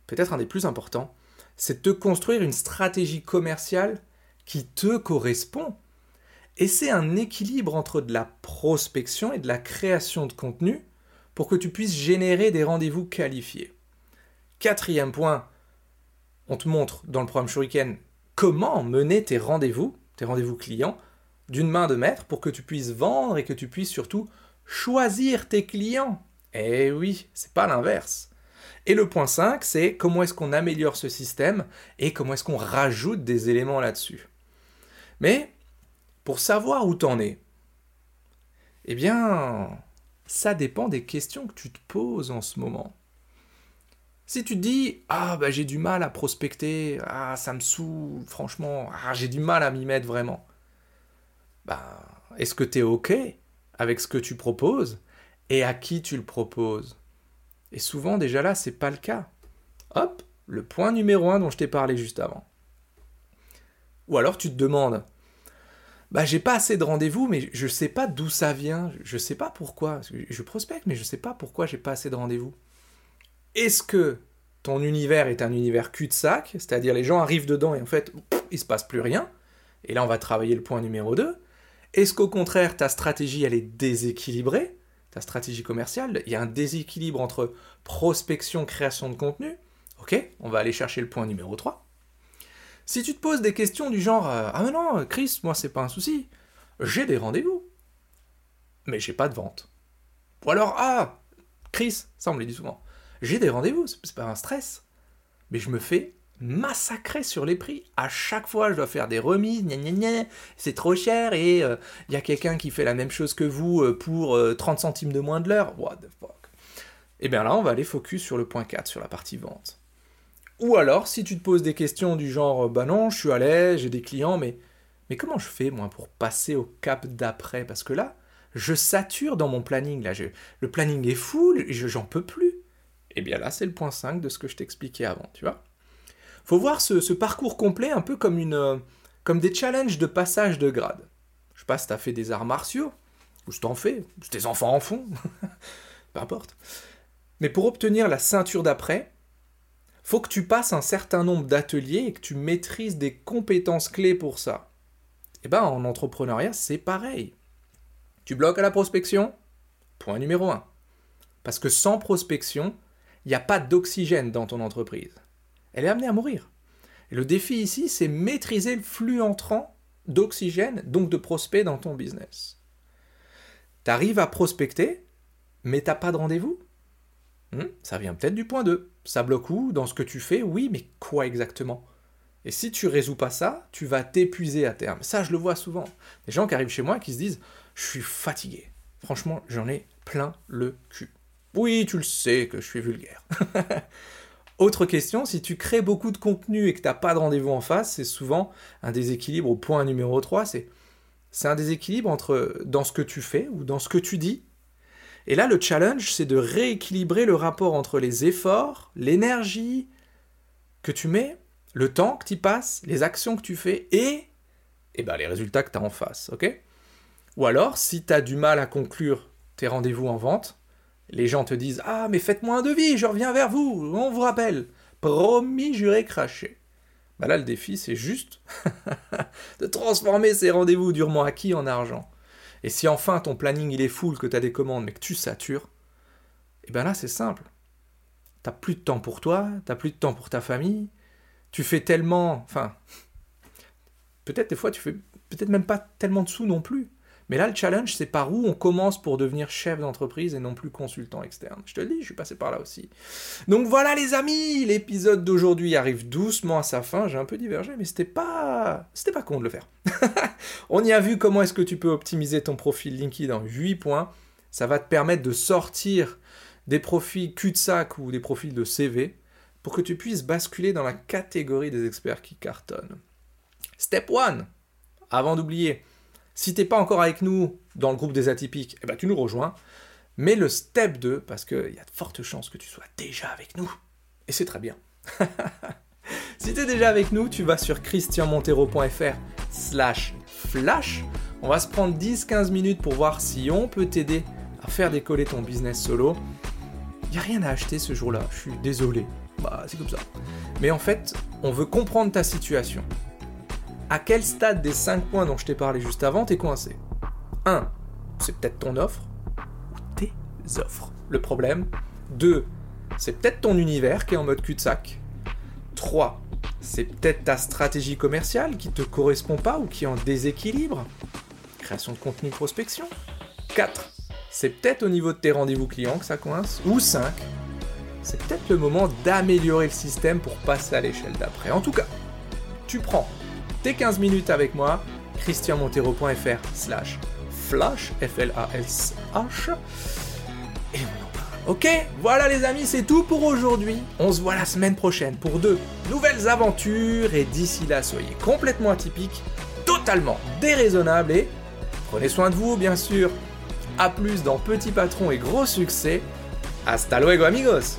peut-être 0.07 0.35
un 0.35 0.39
des 0.39 0.47
plus 0.47 0.67
importants, 0.67 1.15
c'est 1.57 1.83
de 1.83 1.93
te 1.93 1.99
construire 1.99 2.43
une 2.43 2.53
stratégie 2.53 3.23
commerciale 3.23 4.03
qui 4.45 4.67
te 4.67 4.99
correspond. 4.99 5.77
Et 6.59 6.69
c'est 6.69 6.91
un 6.91 7.17
équilibre 7.17 7.75
entre 7.75 8.03
de 8.03 8.13
la 8.13 8.31
prospection 8.43 9.33
et 9.33 9.39
de 9.39 9.49
la 9.49 9.59
création 9.59 10.27
de 10.27 10.35
contenu 10.35 10.85
pour 11.37 11.47
que 11.47 11.55
tu 11.55 11.69
puisses 11.69 11.95
générer 11.95 12.51
des 12.51 12.65
rendez-vous 12.65 13.05
qualifiés. 13.05 13.73
Quatrième 14.59 15.13
point, 15.13 15.47
on 16.49 16.57
te 16.57 16.67
montre 16.67 17.05
dans 17.07 17.21
le 17.21 17.27
programme 17.27 17.47
Shuriken 17.47 17.99
comment 18.35 18.83
mener 18.83 19.23
tes 19.23 19.37
rendez-vous, 19.37 19.95
tes 20.17 20.25
rendez-vous 20.25 20.57
clients, 20.57 20.97
d'une 21.51 21.69
main 21.69 21.89
de 21.89 21.95
maître 21.95 22.25
pour 22.25 22.41
que 22.41 22.49
tu 22.49 22.63
puisses 22.63 22.91
vendre 22.91 23.37
et 23.37 23.45
que 23.45 23.53
tu 23.53 23.69
puisses 23.69 23.91
surtout 23.91 24.29
choisir 24.65 25.47
tes 25.47 25.67
clients. 25.67 26.23
Eh 26.55 26.91
oui, 26.91 27.29
c'est 27.35 27.53
pas 27.53 27.67
l'inverse. 27.67 28.31
Et 28.87 28.95
le 28.95 29.07
point 29.07 29.27
5, 29.27 29.63
c'est 29.63 29.97
comment 29.99 30.23
est-ce 30.23 30.33
qu'on 30.33 30.55
améliore 30.55 30.97
ce 30.97 31.11
système 31.11 31.67
et 31.99 32.15
comment 32.15 32.33
est-ce 32.33 32.45
qu'on 32.45 32.57
rajoute 32.57 33.25
des 33.25 33.51
éléments 33.51 33.81
là-dessus. 33.81 34.27
Mais 35.21 35.53
pour 36.25 36.39
savoir 36.39 36.87
où 36.87 36.95
t'en 36.95 37.21
es, 37.21 37.39
eh 38.87 38.95
bien, 38.95 39.79
ça 40.27 40.55
dépend 40.55 40.89
des 40.89 41.05
questions 41.05 41.47
que 41.47 41.55
tu 41.55 41.71
te 41.71 41.79
poses 41.89 42.31
en 42.31 42.41
ce 42.41 42.61
moment. 42.61 42.95
Si 44.27 44.45
tu 44.45 44.55
te 44.55 44.61
dis 44.61 45.03
ah 45.09 45.37
bah 45.37 45.51
j'ai 45.51 45.65
du 45.65 45.79
mal 45.79 46.03
à 46.03 46.11
prospecter, 46.11 46.99
ah 47.05 47.37
ça 47.37 47.53
me 47.53 47.61
saoule, 47.61 48.25
franchement, 48.27 48.91
ah 48.93 49.15
j'ai 49.15 49.29
du 49.29 49.41
mal 49.41 49.63
à 49.63 49.71
m'y 49.71 49.85
mettre 49.85 50.07
vraiment. 50.07 50.47
Bah 51.65 52.01
est-ce 52.39 52.55
que 52.55 52.65
tu 52.65 52.81
es 52.81 52.83
OK 52.83 53.13
avec 53.79 54.01
ce 54.01 54.09
que 54.09 54.19
tu 54.19 54.37
proposes 54.37 55.01
et 55.49 55.63
à 55.63 55.75
qui 55.75 56.03
tu 56.03 56.17
le 56.17 56.25
proposes? 56.25 56.99
Et 57.73 57.79
souvent, 57.79 58.19
déjà 58.19 58.43
là, 58.43 58.55
c'est 58.55 58.73
pas 58.73 58.91
le 58.91 58.97
cas. 58.97 59.29
Hop, 59.95 60.23
le 60.47 60.65
point 60.65 60.93
numéro 60.93 61.31
un 61.31 61.41
dont 61.41 61.51
je 61.51 61.57
t'ai 61.57 61.67
parlé 61.67 61.97
juste 61.97 62.21
avant. 62.21 62.47
Ou 64.09 64.19
alors 64.19 64.39
tu 64.39 64.51
te 64.51 64.55
demandes, 64.55 65.05
bah 66.11 66.25
j'ai 66.25 66.39
pas 66.39 66.55
assez 66.55 66.77
de 66.77 66.85
rendez-vous, 66.85 67.27
mais 67.29 67.51
je 67.53 67.67
sais 67.67 67.89
pas 67.89 68.07
d'où 68.07 68.29
ça 68.29 68.53
vient, 68.53 68.93
je 69.03 69.19
sais 69.19 69.35
pas 69.35 69.51
pourquoi. 69.51 70.01
Je 70.13 70.43
prospecte, 70.43 70.87
mais 70.87 70.95
je 70.95 71.05
sais 71.05 71.17
pas 71.17 71.35
pourquoi 71.35 71.67
j'ai 71.67 71.79
pas 71.79 71.93
assez 71.93 72.11
de 72.11 72.15
rendez-vous. 72.15 72.55
Est-ce 73.55 73.83
que 73.83 74.19
ton 74.63 74.83
univers 74.83 75.29
est 75.29 75.43
un 75.43 75.53
univers 75.53 75.93
cul-de-sac, 75.93 76.51
c'est-à-dire 76.53 76.95
les 76.95 77.05
gens 77.05 77.19
arrivent 77.19 77.47
dedans 77.47 77.75
et 77.75 77.81
en 77.81 77.87
fait, 77.87 78.13
il 78.51 78.59
se 78.59 78.65
passe 78.65 78.87
plus 78.87 79.01
rien, 79.01 79.31
et 79.85 79.95
là 79.95 80.05
on 80.05 80.09
va 80.09 80.19
travailler 80.19 80.55
le 80.55 80.63
point 80.63 80.81
numéro 80.81 81.15
2. 81.15 81.37
Est-ce 81.95 82.13
qu'au 82.13 82.29
contraire, 82.29 82.77
ta 82.77 82.89
stratégie, 82.89 83.45
elle 83.45 83.55
est 83.55 83.61
déséquilibrée? 83.61 84.77
Ta 85.11 85.21
stratégie 85.21 85.63
commerciale, 85.63 86.23
il 86.27 86.33
y 86.33 86.35
a 86.35 86.43
un 86.43 86.47
déséquilibre 86.47 87.21
entre 87.21 87.55
prospection, 87.85 88.67
création 88.67 89.09
de 89.09 89.15
contenu. 89.15 89.57
Ok, 90.01 90.15
on 90.41 90.51
va 90.51 90.59
aller 90.59 90.73
chercher 90.73 91.01
le 91.01 91.09
point 91.09 91.25
numéro 91.25 91.57
3. 91.57 91.86
Si 92.87 93.03
tu 93.03 93.15
te 93.15 93.21
poses 93.21 93.43
des 93.43 93.53
questions 93.53 93.91
du 93.91 94.01
genre 94.01 94.29
euh, 94.29 94.51
Ah 94.55 94.63
mais 94.65 94.71
non, 94.71 95.05
Chris, 95.07 95.41
moi 95.43 95.55
c'est 95.55 95.69
pas 95.69 95.83
un 95.83 95.89
souci, 95.89 96.29
j'ai 96.81 97.05
des 97.05 97.19
rendez-vous, 97.19 97.69
mais 98.87 99.01
j'ai 99.01 99.13
pas 99.13 99.29
de 99.29 99.35
vente. 99.35 99.71
Ou 100.47 100.51
alors 100.51 100.75
Ah, 100.79 101.21
Chris, 101.73 102.05
ça 102.17 102.31
on 102.31 102.35
me 102.35 102.41
le 102.41 102.47
dit 102.47 102.55
souvent, 102.55 102.83
j'ai 103.23 103.39
des 103.39 103.51
rendez-vous, 103.51 103.87
c'est 103.87 104.15
pas 104.15 104.25
un 104.25 104.35
stress, 104.35 104.85
mais 105.51 105.59
je 105.59 105.71
me 105.71 105.79
fais 105.79 106.17
massacré 106.41 107.23
sur 107.23 107.47
les 107.47 107.57
prix. 107.57 107.85
À 107.97 108.09
chaque 108.09 108.47
fois, 108.47 108.71
je 108.71 108.77
dois 108.77 108.87
faire 108.87 109.09
des 109.09 109.19
remises, 109.19 109.65
c'est 110.57 110.75
trop 110.75 110.95
cher, 110.95 111.33
et 111.33 111.59
il 111.59 111.63
euh, 111.63 111.77
y 112.09 112.17
a 112.17 112.21
quelqu'un 112.21 112.57
qui 112.57 112.71
fait 112.71 112.85
la 112.85 112.95
même 112.95 113.11
chose 113.11 113.35
que 113.35 113.45
vous 113.45 113.83
euh, 113.83 113.99
pour 113.99 114.39
30 114.57 114.79
euh, 114.79 114.81
centimes 114.81 115.13
de 115.13 115.21
moins 115.21 115.41
de 115.41 115.49
l'heure. 115.49 115.79
What 115.79 115.97
the 115.97 116.09
fuck 116.21 116.37
Et 117.21 117.27
eh 117.27 117.29
bien 117.29 117.43
là, 117.43 117.55
on 117.57 117.63
va 117.63 117.71
aller 117.71 117.85
focus 117.85 118.23
sur 118.23 118.37
le 118.37 118.47
point 118.47 118.65
4, 118.65 118.87
sur 118.87 119.01
la 119.01 119.09
partie 119.09 119.37
vente. 119.37 119.81
Ou 120.61 120.77
alors, 120.77 121.07
si 121.07 121.25
tu 121.25 121.39
te 121.39 121.43
poses 121.43 121.63
des 121.63 121.75
questions 121.75 122.17
du 122.17 122.31
genre, 122.31 122.69
bah 122.69 122.85
non, 122.85 123.11
je 123.11 123.19
suis 123.19 123.33
à 123.33 123.39
l'aise, 123.39 123.81
j'ai 123.81 123.91
des 123.91 124.03
clients, 124.03 124.39
mais, 124.39 124.59
mais 125.11 125.17
comment 125.17 125.39
je 125.39 125.49
fais, 125.49 125.71
moi, 125.71 125.91
pour 125.91 126.09
passer 126.09 126.55
au 126.55 126.65
cap 126.81 127.07
d'après? 127.07 127.65
Parce 127.65 127.83
que 127.83 127.93
là, 127.93 128.17
je 128.55 128.75
sature 128.75 129.37
dans 129.37 129.49
mon 129.49 129.63
planning, 129.63 130.03
là, 130.03 130.13
le 130.61 130.71
planning 130.71 131.07
est 131.07 131.15
full, 131.15 131.65
j'en 131.69 132.05
peux 132.05 132.25
plus. 132.25 132.49
Et 133.11 133.21
eh 133.21 133.23
bien 133.23 133.39
là, 133.39 133.51
c'est 133.51 133.67
le 133.67 133.73
point 133.73 133.91
5 133.91 134.21
de 134.21 134.29
ce 134.29 134.39
que 134.39 134.49
je 134.49 134.57
t'expliquais 134.57 135.07
avant, 135.07 135.31
tu 135.33 135.45
vois 135.45 135.65
faut 136.47 136.59
voir 136.59 136.81
ce, 136.81 137.13
parcours 137.13 137.57
complet 137.57 137.91
un 137.91 138.01
peu 138.01 138.17
comme, 138.17 138.39
une, 138.39 138.55
euh, 138.55 138.77
comme 139.25 139.41
des 139.41 139.53
challenges 139.53 139.99
de 139.99 140.07
passage 140.07 140.59
de 140.59 140.71
grade. 140.71 141.09
Je 141.55 141.61
sais 141.61 141.67
pas 141.67 141.77
si 141.77 141.93
as 141.93 141.99
fait 141.99 142.13
des 142.13 142.31
arts 142.31 142.45
martiaux, 142.45 142.93
ou 143.49 143.53
si 143.53 143.61
t'en 143.61 143.75
fais, 143.75 144.05
ou 144.19 144.23
si 144.25 144.31
tes 144.31 144.47
enfants 144.47 144.73
en 144.73 144.79
font, 144.79 145.07
peu 146.13 146.21
importe. 146.21 146.57
Mais 147.41 147.49
pour 147.49 147.67
obtenir 147.67 148.09
la 148.09 148.21
ceinture 148.21 148.63
d'après, 148.63 149.13
faut 150.07 150.21
que 150.21 150.29
tu 150.29 150.47
passes 150.47 150.73
un 150.73 150.83
certain 150.83 151.25
nombre 151.25 151.47
d'ateliers 151.47 152.05
et 152.07 152.13
que 152.13 152.21
tu 152.21 152.37
maîtrises 152.37 152.97
des 152.97 153.17
compétences 153.17 153.89
clés 153.89 154.15
pour 154.15 154.39
ça. 154.39 154.71
Et 155.37 155.39
eh 155.47 155.49
ben 155.49 155.63
en 155.63 155.85
entrepreneuriat, 155.85 156.53
c'est 156.53 156.79
pareil. 156.79 157.35
Tu 158.25 158.37
bloques 158.37 158.59
à 158.59 158.63
la 158.63 158.71
prospection? 158.71 159.35
Point 159.99 160.21
numéro 160.21 160.49
1. 160.51 160.65
Parce 161.43 161.59
que 161.59 161.69
sans 161.69 161.99
prospection, 161.99 162.77
il 163.25 163.31
n'y 163.31 163.35
a 163.35 163.41
pas 163.41 163.59
d'oxygène 163.59 164.31
dans 164.31 164.47
ton 164.47 164.61
entreprise 164.61 165.15
elle 165.77 165.85
est 165.85 165.89
amenée 165.89 166.09
à 166.09 166.13
mourir. 166.13 166.51
Et 167.11 167.15
le 167.15 167.25
défi 167.25 167.57
ici, 167.57 167.89
c'est 167.89 168.09
maîtriser 168.09 168.75
le 168.75 168.83
flux 168.83 169.21
entrant 169.21 169.77
d'oxygène, 170.09 170.83
donc 170.87 171.11
de 171.11 171.17
prospects 171.17 171.65
dans 171.65 171.77
ton 171.77 171.95
business. 171.95 172.63
Tu 173.85 173.91
arrives 173.91 174.19
à 174.19 174.27
prospecter, 174.27 175.05
mais 175.65 175.83
t'as 175.83 175.95
pas 175.95 176.13
de 176.13 176.17
rendez-vous 176.17 176.59
hmm, 177.53 177.65
Ça 177.83 177.99
vient 177.99 178.15
peut-être 178.15 178.35
du 178.35 178.47
point 178.47 178.65
2. 178.65 178.91
Ça 179.05 179.23
bloque 179.23 179.51
où? 179.51 179.73
Dans 179.73 179.87
ce 179.87 179.95
que 179.95 180.03
tu 180.03 180.21
fais? 180.21 180.43
Oui, 180.43 180.69
mais 180.71 180.87
quoi 180.99 181.27
exactement? 181.27 181.87
Et 182.45 182.53
si 182.53 182.71
tu 182.71 182.87
résous 182.87 183.17
pas 183.17 183.31
ça, 183.31 183.69
tu 183.73 183.87
vas 183.87 184.05
t'épuiser 184.05 184.67
à 184.67 184.73
terme. 184.73 185.03
Ça, 185.03 185.25
je 185.25 185.33
le 185.33 185.39
vois 185.39 185.57
souvent. 185.57 185.85
Des 186.27 186.33
gens 186.33 186.47
qui 186.47 186.55
arrivent 186.55 186.69
chez 186.69 186.83
moi 186.83 187.01
qui 187.01 187.13
se 187.13 187.19
disent 187.19 187.41
Je 187.75 187.85
suis 187.85 188.01
fatigué. 188.01 188.71
Franchement, 189.01 189.43
j'en 189.49 189.69
ai 189.69 189.87
plein 190.05 190.33
le 190.47 190.77
cul. 190.89 191.13
Oui, 191.55 191.87
tu 191.89 191.97
le 191.97 192.03
sais 192.03 192.49
que 192.49 192.61
je 192.61 192.67
suis 192.67 192.81
vulgaire. 192.81 193.25
Autre 194.59 194.87
question, 194.87 195.25
si 195.25 195.43
tu 195.43 195.57
crées 195.57 195.83
beaucoup 195.83 196.11
de 196.11 196.19
contenu 196.19 196.69
et 196.69 196.73
que 196.73 196.81
tu 196.81 196.89
n'as 196.89 196.95
pas 196.95 197.15
de 197.15 197.19
rendez-vous 197.19 197.51
en 197.51 197.61
face, 197.61 197.93
c'est 197.95 198.05
souvent 198.05 198.53
un 198.83 198.93
déséquilibre 198.93 199.51
au 199.51 199.57
point 199.57 199.85
numéro 199.85 200.19
3, 200.21 200.47
c'est, 200.47 200.69
c'est 201.31 201.49
un 201.49 201.55
déséquilibre 201.55 202.09
entre 202.09 202.63
dans 202.65 202.85
ce 202.85 202.93
que 202.93 203.03
tu 203.03 203.21
fais 203.21 203.49
ou 203.51 203.65
dans 203.65 203.79
ce 203.79 203.89
que 203.91 203.99
tu 203.99 204.17
dis. 204.19 204.45
Et 205.27 205.35
là, 205.35 205.47
le 205.47 205.61
challenge, 205.61 206.13
c'est 206.13 206.25
de 206.25 206.37
rééquilibrer 206.37 207.25
le 207.25 207.35
rapport 207.35 207.75
entre 207.75 207.99
les 207.99 208.25
efforts, 208.25 208.93
l'énergie 208.95 209.89
que 210.83 210.93
tu 210.93 211.09
mets, 211.09 211.37
le 211.75 211.93
temps 211.93 212.17
que 212.17 212.25
tu 212.25 212.37
passes, 212.37 212.83
les 212.85 213.03
actions 213.03 213.37
que 213.37 213.43
tu 213.43 213.57
fais 213.57 213.89
et, 213.91 213.99
et 213.99 214.29
eh 214.95 215.03
ben, 215.03 215.17
les 215.17 215.27
résultats 215.27 215.63
que 215.63 215.71
tu 215.71 215.79
as 215.79 215.83
en 215.83 215.91
face. 215.91 216.31
ou 217.37 217.47
alors, 217.47 217.77
si 217.77 218.05
tu 218.05 218.13
as 218.13 218.21
du 218.21 218.37
mal 218.37 218.59
à 218.59 218.67
conclure 218.67 219.29
tes 219.57 219.67
rendez-vous 219.67 220.07
en 220.07 220.17
vente, 220.17 220.59
les 221.11 221.27
gens 221.27 221.45
te 221.45 221.55
disent 221.55 221.83
Ah, 221.85 222.09
mais 222.09 222.19
faites-moi 222.19 222.59
un 222.59 222.63
devis, 222.63 222.97
je 222.97 223.07
reviens 223.07 223.33
vers 223.33 223.51
vous, 223.51 223.93
on 223.95 224.11
vous 224.11 224.21
rappelle. 224.21 224.67
Promis, 225.01 225.75
juré, 225.75 226.05
craché. 226.05 226.59
Bah 227.19 227.27
là, 227.27 227.37
le 227.37 227.45
défi, 227.45 227.77
c'est 227.77 227.97
juste 227.97 228.41
de 229.61 229.67
transformer 229.67 230.35
ces 230.35 230.51
rendez-vous 230.51 230.93
durement 230.93 231.25
acquis 231.25 231.55
en 231.55 231.67
argent. 231.67 232.09
Et 232.63 232.69
si 232.71 232.89
enfin 232.89 233.21
ton 233.21 233.37
planning 233.37 233.71
il 233.71 233.81
est 233.81 233.89
full, 233.89 234.19
que 234.19 234.27
tu 234.27 234.37
as 234.37 234.41
des 234.41 234.53
commandes, 234.53 234.85
mais 234.85 234.93
que 234.93 235.01
tu 235.01 235.15
satures, 235.15 235.69
et 236.65 236.71
eh 236.71 236.73
bien 236.73 236.83
là, 236.83 236.95
c'est 236.95 237.09
simple. 237.09 237.45
T'as 238.43 238.53
plus 238.53 238.75
de 238.75 238.81
temps 238.81 238.99
pour 238.99 239.21
toi, 239.21 239.49
t'as 239.65 239.77
plus 239.77 239.93
de 239.93 239.97
temps 239.97 240.15
pour 240.15 240.31
ta 240.31 240.41
famille, 240.41 240.89
tu 241.53 241.63
fais 241.63 241.81
tellement. 241.81 242.43
Enfin. 242.45 242.75
Peut-être 244.25 244.51
des 244.51 244.57
fois, 244.57 244.73
tu 244.73 244.81
fais 244.81 244.93
peut-être 244.93 245.49
même 245.49 245.65
pas 245.65 245.79
tellement 245.79 246.25
de 246.25 246.29
sous 246.29 246.47
non 246.47 246.61
plus. 246.61 246.91
Mais 247.29 247.39
là, 247.39 247.49
le 247.49 247.55
challenge, 247.55 247.95
c'est 247.95 248.07
par 248.07 248.33
où 248.33 248.47
on 248.47 248.55
commence 248.55 249.03
pour 249.03 249.17
devenir 249.17 249.51
chef 249.51 249.81
d'entreprise 249.81 250.35
et 250.35 250.39
non 250.39 250.55
plus 250.55 250.71
consultant 250.71 251.23
externe. 251.23 251.61
Je 251.67 251.75
te 251.75 251.81
le 251.81 251.89
dis, 251.89 252.01
je 252.01 252.07
suis 252.07 252.15
passé 252.15 252.37
par 252.37 252.53
là 252.53 252.61
aussi. 252.61 252.89
Donc 253.49 253.67
voilà 253.67 253.95
les 253.95 254.15
amis, 254.15 254.65
l'épisode 254.65 255.25
d'aujourd'hui 255.25 255.75
arrive 255.75 256.09
doucement 256.09 256.59
à 256.59 256.63
sa 256.63 256.83
fin. 256.83 257.09
J'ai 257.09 257.19
un 257.19 257.25
peu 257.25 257.37
divergé, 257.37 257.73
mais 257.77 257.85
c'était 257.85 258.05
pas, 258.05 258.89
pas 259.13 259.23
con 259.23 259.39
de 259.39 259.45
le 259.45 259.51
faire. 259.51 259.69
on 260.71 260.85
y 260.85 260.93
a 260.93 261.01
vu 261.01 261.19
comment 261.19 261.43
est-ce 261.43 261.55
que 261.55 261.63
tu 261.63 261.77
peux 261.77 261.91
optimiser 261.91 262.43
ton 262.43 262.55
profil 262.55 262.97
LinkedIn 262.97 263.35
en 263.35 263.43
8 263.45 263.77
points. 263.77 264.13
Ça 264.53 264.69
va 264.69 264.79
te 264.79 264.89
permettre 264.89 265.23
de 265.23 265.33
sortir 265.33 266.19
des 266.69 266.79
profils 266.79 267.35
cul-de-sac 267.35 267.99
ou 267.99 268.13
des 268.13 268.21
profils 268.21 268.55
de 268.55 268.65
CV 268.65 269.17
pour 269.63 269.75
que 269.75 269.81
tu 269.81 269.97
puisses 269.97 270.23
basculer 270.23 270.73
dans 270.73 270.85
la 270.85 270.93
catégorie 270.93 271.73
des 271.73 271.87
experts 271.87 272.23
qui 272.23 272.37
cartonnent. 272.37 273.01
Step 273.79 274.11
1, 274.17 274.47
avant 275.11 275.35
d'oublier, 275.35 275.83
si 276.37 276.53
t'es 276.55 276.67
pas 276.67 276.79
encore 276.79 277.03
avec 277.03 277.23
nous 277.23 277.59
dans 277.75 277.91
le 277.91 277.97
groupe 277.97 278.13
des 278.13 278.29
atypiques, 278.29 278.77
eh 278.85 278.87
ben 278.87 278.95
tu 278.95 279.07
nous 279.07 279.17
rejoins. 279.17 279.55
Mais 280.19 280.35
le 280.35 280.49
step 280.49 280.99
2, 280.99 281.21
parce 281.21 281.45
qu'il 281.45 281.75
y 281.75 281.79
a 281.79 281.85
de 281.85 281.91
fortes 281.93 282.23
chances 282.23 282.51
que 282.51 282.59
tu 282.59 282.69
sois 282.69 282.85
déjà 282.97 283.29
avec 283.29 283.57
nous. 283.57 283.71
Et 284.29 284.33
c'est 284.33 284.45
très 284.45 284.59
bien. 284.59 284.77
si 286.39 286.53
tu 286.53 286.61
es 286.61 286.67
déjà 286.67 286.91
avec 286.91 287.11
nous, 287.11 287.31
tu 287.31 287.43
vas 287.43 287.57
sur 287.57 287.83
christianmontero.fr 287.83 289.17
slash 289.51 290.15
flash. 290.27 291.05
On 291.41 291.49
va 291.49 291.59
se 291.59 291.69
prendre 291.69 291.99
10-15 291.99 292.51
minutes 292.51 292.83
pour 292.83 292.95
voir 292.95 293.21
si 293.21 293.51
on 293.51 293.67
peut 293.67 293.87
t'aider 293.87 294.23
à 294.63 294.69
faire 294.69 294.91
décoller 294.91 295.25
ton 295.25 295.41
business 295.41 295.83
solo. 295.83 296.17
N'y 297.13 297.19
a 297.19 297.23
rien 297.23 297.43
à 297.43 297.49
acheter 297.49 297.79
ce 297.79 297.95
jour-là, 297.95 298.21
je 298.31 298.37
suis 298.41 298.59
désolé. 298.63 299.07
Bah, 299.43 299.65
c'est 299.69 299.79
comme 299.79 299.89
ça. 299.89 299.99
Mais 300.61 300.71
en 300.71 300.79
fait, 300.79 301.15
on 301.43 301.51
veut 301.51 301.67
comprendre 301.67 302.13
ta 302.13 302.23
situation. 302.23 302.83
À 303.89 304.01
quel 304.01 304.25
stade 304.25 304.63
des 304.63 304.73
5 304.73 305.05
points 305.05 305.27
dont 305.27 305.37
je 305.37 305.45
t'ai 305.45 305.55
parlé 305.55 305.81
juste 305.81 306.03
avant 306.03 306.25
t'es 306.25 306.37
coincé? 306.37 306.77
1. 307.45 307.71
C'est 308.19 308.37
peut-être 308.37 308.59
ton 308.59 308.77
offre 308.77 309.01
ou 309.73 309.77
tes 309.95 310.13
offres. 310.59 310.91
Le 311.09 311.21
problème. 311.21 311.67
2. 312.11 312.45
C'est 312.99 313.13
peut-être 313.13 313.43
ton 313.43 313.57
univers 313.57 314.05
qui 314.05 314.15
est 314.15 314.17
en 314.17 314.25
mode 314.25 314.43
cul-de-sac. 314.43 315.01
3. 315.77 316.21
C'est 316.61 316.85
peut-être 316.85 317.23
ta 317.23 317.37
stratégie 317.37 317.97
commerciale 317.97 318.57
qui 318.57 318.71
te 318.71 318.83
correspond 318.83 319.37
pas 319.37 319.61
ou 319.61 319.67
qui 319.67 319.85
est 319.85 319.87
en 319.87 319.95
déséquilibre. 319.95 320.85
Création 321.59 321.93
de 321.93 321.99
contenu 321.99 322.31
prospection. 322.31 322.87
4. 323.55 323.93
C'est 324.31 324.51
peut-être 324.51 324.83
au 324.83 324.89
niveau 324.89 325.13
de 325.13 325.19
tes 325.19 325.31
rendez-vous 325.31 325.69
clients 325.69 325.99
que 325.99 326.05
ça 326.05 326.17
coince. 326.17 326.61
Ou 326.67 326.81
5. 326.81 327.05
C'est 328.03 328.21
peut-être 328.25 328.49
le 328.49 328.57
moment 328.57 328.89
d'améliorer 329.05 329.67
le 329.67 329.73
système 329.73 330.19
pour 330.19 330.35
passer 330.39 330.75
à 330.75 330.81
l'échelle 330.81 331.13
d'après. 331.21 331.53
En 331.53 331.61
tout 331.61 331.73
cas, 331.73 331.87
tu 332.67 332.81
prends 332.81 333.09
tes 333.67 333.75
15 333.75 333.99
minutes 333.99 334.31
avec 334.31 334.55
moi, 334.55 334.81
christianmontero.fr 335.19 336.39
slash 336.55 337.01
flash, 337.49 337.91
F-L-A-S-H, 338.01 339.57
et 340.73 340.79
on 340.79 341.05
en 341.05 341.11
parle. 341.13 341.49
Ok, 341.49 341.69
voilà 342.01 342.29
les 342.29 342.45
amis, 342.45 342.65
c'est 342.65 342.85
tout 342.85 343.03
pour 343.03 343.25
aujourd'hui. 343.25 343.79
On 343.99 344.13
se 344.13 344.21
voit 344.21 344.37
la 344.37 344.45
semaine 344.45 344.77
prochaine 344.77 345.17
pour 345.17 345.41
de 345.41 345.59
nouvelles 345.91 346.29
aventures, 346.29 347.13
et 347.13 347.25
d'ici 347.25 347.67
là, 347.67 347.83
soyez 347.83 348.17
complètement 348.25 348.71
atypiques, 348.71 349.25
totalement 349.65 350.21
déraisonnables, 350.41 351.11
et 351.11 351.29
prenez 351.91 352.09
soin 352.09 352.31
de 352.31 352.37
vous, 352.37 352.57
bien 352.57 352.77
sûr. 352.77 353.11
A 353.79 353.91
plus 353.91 354.23
dans 354.23 354.39
Petit 354.39 354.71
Patron 354.71 355.11
et 355.11 355.19
Gros 355.19 355.45
Succès. 355.45 356.03
Hasta 356.69 357.01
luego 357.01 357.25
amigos 357.25 357.79